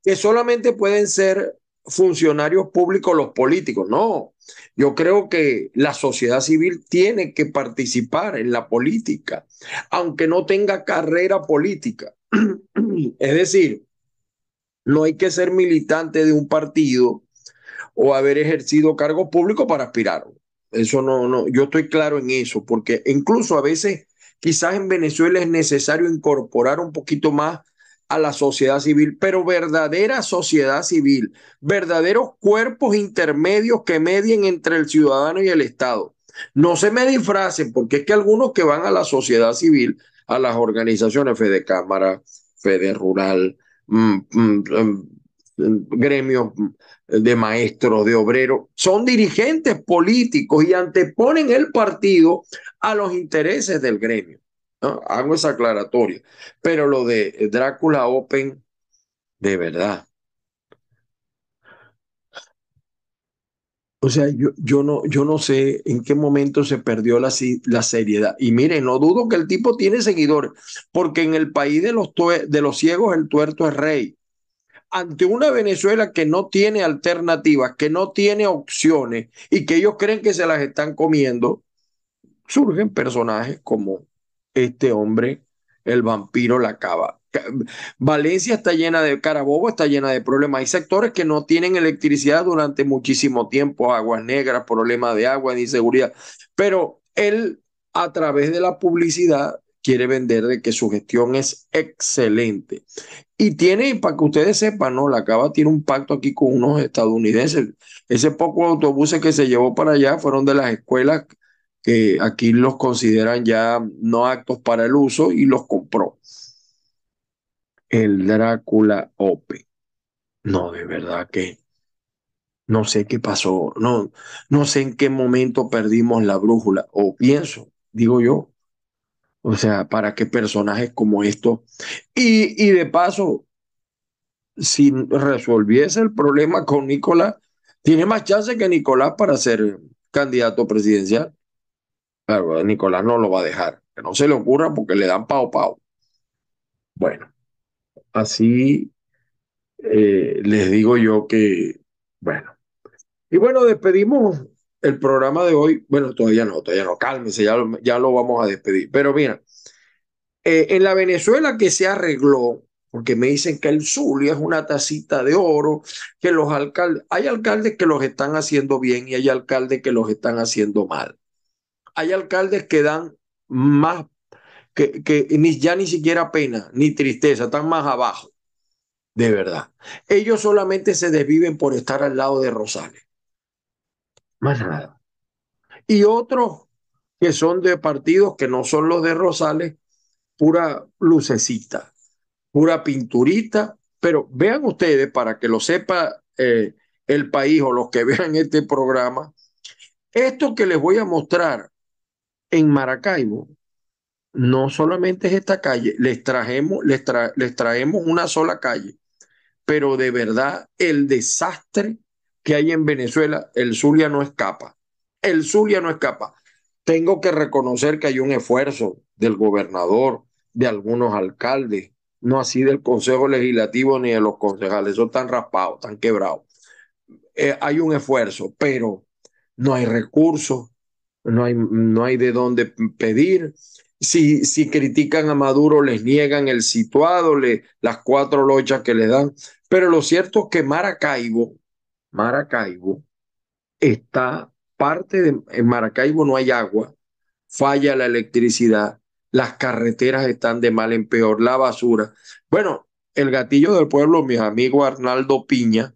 que 0.03 0.17
solamente 0.17 0.73
pueden 0.73 1.07
ser 1.07 1.59
funcionarios 1.85 2.69
públicos 2.73 3.17
los 3.17 3.33
políticos. 3.33 3.89
No, 3.89 4.35
yo 4.77 4.95
creo 4.95 5.29
que 5.29 5.71
la 5.75 5.95
sociedad 5.95 6.41
civil 6.41 6.85
tiene 6.89 7.35
que 7.35 7.47
participar 7.47 8.39
en 8.39 8.51
la 8.51 8.69
política, 8.69 9.47
aunque 9.91 10.27
no 10.27 10.47
tenga 10.47 10.85
carrera 10.85 11.43
política. 11.43 12.15
es 13.19 13.35
decir, 13.35 13.85
no 14.85 15.05
hay 15.05 15.17
que 15.17 15.31
ser 15.31 15.51
militante 15.51 16.25
de 16.25 16.33
un 16.33 16.49
partido 16.49 17.23
o 17.95 18.15
haber 18.15 18.39
ejercido 18.39 18.97
cargo 18.97 19.31
público 19.31 19.67
para 19.67 19.85
aspirar. 19.85 20.25
Eso 20.71 21.03
no, 21.03 21.29
no, 21.29 21.47
yo 21.49 21.65
estoy 21.65 21.89
claro 21.89 22.19
en 22.19 22.31
eso, 22.31 22.65
porque 22.65 23.03
incluso 23.07 23.59
a 23.59 23.63
veces 23.63 24.07
quizás 24.41 24.75
en 24.75 24.89
Venezuela 24.89 25.41
es 25.41 25.49
necesario 25.49 26.09
incorporar 26.09 26.81
un 26.81 26.93
poquito 26.93 27.31
más 27.31 27.61
a 28.09 28.19
la 28.19 28.33
sociedad 28.33 28.81
civil, 28.81 29.17
pero 29.19 29.45
verdadera 29.45 30.23
sociedad 30.23 30.83
civil, 30.83 31.33
verdaderos 31.61 32.33
cuerpos 32.41 32.95
intermedios 32.95 33.83
que 33.85 34.01
medien 34.01 34.45
entre 34.45 34.77
el 34.77 34.89
ciudadano 34.89 35.43
y 35.43 35.49
el 35.49 35.63
Estado. 35.63 36.15
No 36.55 36.77
se 36.77 36.91
me 36.91 37.07
disfracen, 37.07 37.73
porque 37.73 37.97
es 37.97 38.05
que 38.05 38.13
algunos 38.13 38.53
que 38.53 38.65
van 38.65 38.85
a 38.85 38.91
la 38.91 39.05
sociedad 39.05 39.53
civil, 39.55 39.99
a 40.27 40.39
las 40.39 40.57
organizaciones 40.57 41.39
Fede 41.39 41.65
Cámara, 41.65 42.23
Fede 42.57 42.93
Rural, 42.95 43.57
mm, 43.87 44.17
mm, 44.31 44.65
mm, 44.71 45.09
gremios 45.57 46.53
de 47.07 47.37
maestros, 47.37 48.05
de 48.07 48.15
obreros, 48.15 48.69
son 48.75 49.05
dirigentes 49.05 49.83
políticos 49.83 50.65
y 50.65 50.75
anteponen 50.75 51.51
el 51.51 51.71
partido 51.73 52.45
a 52.81 52.95
los 52.95 53.13
intereses 53.13 53.81
del 53.83 53.99
gremio. 53.99 54.41
Hago 54.81 55.35
esa 55.35 55.51
aclaratoria. 55.51 56.23
Pero 56.61 56.89
lo 56.89 57.05
de 57.05 57.49
Drácula 57.51 58.07
Open, 58.09 58.63
de 59.41 59.57
verdad. 59.59 60.07
O 64.05 64.11
sea, 64.11 64.29
yo, 64.29 64.51
yo, 64.57 64.83
no, 64.83 65.03
yo 65.07 65.25
no 65.25 65.39
sé 65.39 65.81
en 65.85 66.03
qué 66.03 66.15
momento 66.17 66.65
se 66.65 66.79
perdió 66.79 67.21
la, 67.21 67.33
la 67.67 67.83
seriedad. 67.83 68.35
Y 68.39 68.51
miren, 68.51 68.85
no 68.85 68.99
dudo 68.99 69.29
que 69.29 69.37
el 69.37 69.47
tipo 69.47 69.77
tiene 69.77 70.03
seguidores, 70.03 70.51
porque 70.91 71.23
en 71.23 71.35
el 71.35 71.53
país 71.53 71.83
de 71.83 71.93
los, 71.93 72.11
de 72.49 72.61
los 72.63 72.79
ciegos 72.79 73.17
el 73.17 73.29
tuerto 73.29 73.69
es 73.69 73.75
rey. 73.77 74.17
Ante 74.93 75.25
una 75.25 75.51
Venezuela 75.51 76.13
que 76.13 76.27
no 76.27 76.49
tiene 76.49 76.85
alternativas, 76.85 77.77
que 77.77 77.91
no 77.91 78.13
tiene 78.13 78.47
opciones 78.47 79.31
y 79.51 79.65
que 79.67 79.77
ellos 79.77 79.97
creen 79.99 80.21
que 80.23 80.35
se 80.35 80.47
las 80.47 80.61
están 80.61 80.95
comiendo, 80.95 81.63
surgen 82.47 82.91
personajes 82.91 83.61
como 83.65 84.07
este 84.55 84.93
hombre, 84.93 85.43
el 85.85 86.03
vampiro 86.03 86.59
la 86.59 86.79
cava. 86.79 87.21
Valencia 87.99 88.55
está 88.55 88.73
llena 88.73 89.03
de, 89.03 89.21
Carabobo 89.21 89.69
está 89.69 89.87
llena 89.87 90.11
de 90.11 90.21
problemas. 90.21 90.61
Hay 90.61 90.67
sectores 90.67 91.13
que 91.13 91.25
no 91.25 91.47
tienen 91.47 91.77
electricidad 91.77 92.45
durante 92.45 92.85
muchísimo 92.85 93.49
tiempo, 93.49 93.95
aguas 93.95 94.23
negras, 94.23 94.65
problemas 94.67 95.17
de 95.17 95.27
agua, 95.27 95.55
de 95.55 95.63
inseguridad. 95.63 96.13
Pero 96.55 97.01
él, 97.15 97.63
a 97.95 98.13
través 98.13 98.53
de 98.53 98.61
la 98.61 98.79
publicidad, 98.79 99.61
quiere 99.83 100.07
vender 100.07 100.45
de 100.47 100.63
que 100.63 100.73
su 100.73 100.91
gestión 100.91 101.35
es 101.35 101.69
excelente. 101.73 102.85
Y 103.39 103.57
tiene, 103.57 103.97
para 103.97 104.17
que 104.17 104.25
ustedes 104.25 104.59
sepan, 104.59 104.95
¿no? 104.97 105.09
La 105.09 105.25
Cava 105.25 105.53
tiene 105.53 105.71
un 105.71 105.85
pacto 105.85 106.15
aquí 106.15 106.35
con 106.35 106.55
unos 106.55 106.81
estadounidenses. 106.83 107.71
Ese 108.09 108.31
poco 108.33 108.67
autobuses 108.67 109.21
que 109.21 109.33
se 109.33 109.49
llevó 109.49 109.75
para 109.75 109.93
allá 109.93 110.19
fueron 110.19 110.45
de 110.45 110.55
las 110.55 110.73
escuelas 110.73 111.27
que 111.83 112.19
aquí 112.21 112.53
los 112.53 112.77
consideran 112.77 113.45
ya 113.45 113.81
no 114.01 114.27
actos 114.27 114.61
para 114.61 114.85
el 114.87 114.95
uso 114.95 115.33
y 115.33 115.47
los 115.47 115.67
compró. 115.67 116.19
El 117.91 118.27
Drácula 118.27 119.13
Ope. 119.19 119.69
No, 120.45 120.73
de 120.73 120.85
verdad 120.85 121.31
que 121.31 121.61
No 122.67 122.85
sé 122.85 123.07
qué 123.07 123.21
pasó, 123.21 123.73
no, 123.77 124.11
no 124.49 124.65
sé 124.67 124.81
en 124.83 124.97
qué 124.97 125.11
momento 125.11 125.69
perdimos 125.71 126.23
la 126.25 126.37
brújula, 126.39 126.87
o 126.93 127.15
pienso, 127.17 127.71
digo 127.93 128.21
yo. 128.21 128.52
O 129.43 129.57
sea, 129.57 129.89
para 129.89 130.15
qué 130.15 130.27
personajes 130.27 130.93
como 130.95 131.25
estos. 131.25 131.61
Y, 132.15 132.63
y 132.65 132.71
de 132.71 132.87
paso, 132.87 133.47
si 134.57 134.91
resolviese 135.09 136.01
el 136.01 136.15
problema 136.15 136.65
con 136.65 136.87
Nicolás, 136.87 137.37
tiene 137.83 138.07
más 138.07 138.25
chance 138.25 138.57
que 138.57 138.69
Nicolás 138.69 139.15
para 139.19 139.37
ser 139.37 139.81
candidato 140.11 140.67
presidencial. 140.67 141.35
Claro, 142.27 142.63
Nicolás 142.65 143.05
no 143.05 143.19
lo 143.19 143.31
va 143.31 143.41
a 143.41 143.45
dejar, 143.45 143.83
que 143.97 144.03
no 144.03 144.15
se 144.15 144.29
le 144.29 144.35
ocurra 144.35 144.75
porque 144.75 144.95
le 144.95 145.07
dan 145.07 145.27
pao 145.27 145.51
pao. 145.51 145.81
Bueno, 146.95 147.33
así 148.13 148.93
eh, 149.79 150.41
les 150.45 150.71
digo 150.71 150.97
yo 150.97 151.27
que, 151.29 151.81
bueno. 152.21 152.53
Y 153.31 153.39
bueno, 153.39 153.65
despedimos 153.65 154.47
el 154.83 154.99
programa 154.99 155.45
de 155.45 155.55
hoy. 155.55 155.87
Bueno, 155.89 156.15
todavía 156.15 156.45
no, 156.45 156.63
todavía 156.63 156.85
no, 156.85 156.99
cálmese, 156.99 157.45
ya 157.45 157.99
lo, 157.99 158.13
vamos 158.13 158.45
a 158.45 158.49
despedir. 158.49 158.91
Pero 158.91 159.15
mira, 159.15 159.43
eh, 160.45 160.67
en 160.71 160.83
la 160.85 160.95
Venezuela 160.95 161.57
que 161.57 161.71
se 161.71 161.87
arregló, 161.87 162.65
porque 162.91 163.17
me 163.17 163.29
dicen 163.29 163.59
que 163.59 163.69
el 163.69 163.87
Zulia 163.87 164.33
es 164.35 164.39
una 164.39 164.67
tacita 164.67 165.23
de 165.25 165.35
oro, 165.35 165.83
que 166.21 166.33
los 166.33 166.53
alcaldes, 166.53 167.05
hay 167.11 167.27
alcaldes 167.27 167.77
que 167.79 167.87
los 167.87 168.03
están 168.03 168.37
haciendo 168.37 168.81
bien 168.81 169.09
y 169.09 169.15
hay 169.15 169.29
alcaldes 169.29 169.83
que 169.83 169.93
los 169.93 170.11
están 170.11 170.39
haciendo 170.39 170.87
mal. 170.87 171.19
Hay 171.95 172.13
alcaldes 172.13 172.67
que 172.69 172.83
dan 172.83 173.17
más, 173.49 174.07
que, 174.75 175.03
que 175.05 175.27
ni, 175.39 175.59
ya 175.59 175.77
ni 175.77 175.87
siquiera 175.87 176.33
pena, 176.33 176.71
ni 176.75 176.93
tristeza, 176.95 177.45
están 177.45 177.69
más 177.69 177.87
abajo, 177.87 178.33
de 179.15 179.31
verdad. 179.33 179.73
Ellos 180.09 180.41
solamente 180.43 180.95
se 180.95 181.11
desviven 181.11 181.59
por 181.59 181.75
estar 181.75 182.03
al 182.03 182.17
lado 182.17 182.41
de 182.41 182.51
Rosales. 182.51 183.07
Más 184.43 184.59
nada. 184.61 185.01
Y 185.87 186.03
otros 186.03 186.65
que 187.21 187.33
son 187.33 187.63
de 187.63 187.79
partidos 187.79 188.35
que 188.37 188.49
no 188.49 188.65
son 188.65 188.89
los 188.89 189.01
de 189.01 189.15
Rosales, 189.15 189.77
pura 190.37 190.85
lucecita, 190.99 191.95
pura 192.51 192.83
pinturita, 192.83 193.79
pero 194.01 194.29
vean 194.33 194.65
ustedes, 194.65 195.13
para 195.13 195.39
que 195.39 195.47
lo 195.47 195.61
sepa 195.61 196.25
eh, 196.37 196.75
el 197.07 197.31
país 197.31 197.63
o 197.63 197.71
los 197.71 197.91
que 197.91 198.03
vean 198.05 198.35
este 198.35 198.63
programa, 198.63 199.33
esto 200.11 200.57
que 200.57 200.67
les 200.67 200.81
voy 200.81 200.99
a 200.99 201.05
mostrar 201.05 201.71
en 202.51 202.69
Maracaibo, 202.69 203.49
no 204.33 204.71
solamente 204.71 205.29
es 205.29 205.35
esta 205.35 205.61
calle, 205.61 205.95
les, 206.01 206.25
trajemos, 206.25 206.85
les, 206.85 207.05
tra 207.05 207.33
les 207.37 207.55
traemos 207.55 208.03
una 208.05 208.27
sola 208.27 208.59
calle, 208.59 208.99
pero 209.65 209.97
de 209.97 210.11
verdad 210.11 210.69
el 210.79 211.07
desastre 211.07 211.99
que 212.43 212.55
hay 212.55 212.73
en 212.73 212.85
Venezuela, 212.85 213.51
el 213.55 213.75
Zulia 213.75 214.09
no 214.09 214.23
escapa. 214.23 214.77
El 215.21 215.45
Zulia 215.45 215.81
no 215.81 215.91
escapa. 215.91 216.35
Tengo 216.85 217.21
que 217.21 217.31
reconocer 217.31 217.99
que 217.99 218.09
hay 218.09 218.19
un 218.19 218.33
esfuerzo 218.33 219.03
del 219.17 219.37
gobernador, 219.37 220.25
de 220.53 220.67
algunos 220.67 221.15
alcaldes, 221.15 221.93
no 222.21 222.41
así 222.41 222.63
del 222.63 222.83
Consejo 222.83 223.29
Legislativo 223.29 223.99
ni 223.99 224.11
de 224.11 224.21
los 224.21 224.39
concejales, 224.39 224.97
son 224.97 225.11
tan 225.11 225.29
raspados, 225.29 225.81
tan 225.81 225.99
quebrados. 225.99 226.43
Eh, 227.35 227.57
hay 227.61 227.81
un 227.81 227.95
esfuerzo, 227.95 228.55
pero 228.59 229.07
no 229.57 229.75
hay 229.75 229.87
recursos, 229.87 230.71
no 231.25 231.45
hay, 231.45 231.55
no 231.55 232.05
hay 232.05 232.17
de 232.17 232.33
dónde 232.33 232.67
pedir. 232.99 233.55
Si, 234.01 234.45
si 234.45 234.69
critican 234.69 235.29
a 235.31 235.35
Maduro, 235.35 235.83
les 235.83 236.03
niegan 236.05 236.49
el 236.49 236.63
situado, 236.63 237.37
le, 237.37 237.65
las 237.81 237.99
cuatro 238.03 238.45
lochas 238.45 238.83
que 238.83 238.95
le 238.95 239.07
dan. 239.07 239.35
Pero 239.69 239.89
lo 239.89 240.03
cierto 240.03 240.45
es 240.45 240.47
que 240.51 240.63
Maracaibo, 240.63 241.57
Maracaibo, 242.13 243.03
está 243.81 244.53
parte 244.77 245.23
de, 245.23 245.41
en 245.51 245.67
Maracaibo 245.67 246.25
no 246.25 246.37
hay 246.37 246.51
agua, 246.51 246.95
falla 247.49 247.97
la 247.97 248.07
electricidad, 248.07 249.01
las 249.31 249.55
carreteras 249.55 250.27
están 250.27 250.61
de 250.61 250.71
mal 250.71 250.93
en 250.93 251.09
peor, 251.09 251.41
la 251.41 251.57
basura. 251.57 252.15
Bueno, 252.51 252.89
el 253.15 253.31
gatillo 253.31 253.75
del 253.75 253.89
pueblo, 253.89 254.23
mi 254.23 254.37
amigo 254.37 254.85
Arnaldo 254.85 255.47
Piña, 255.47 255.95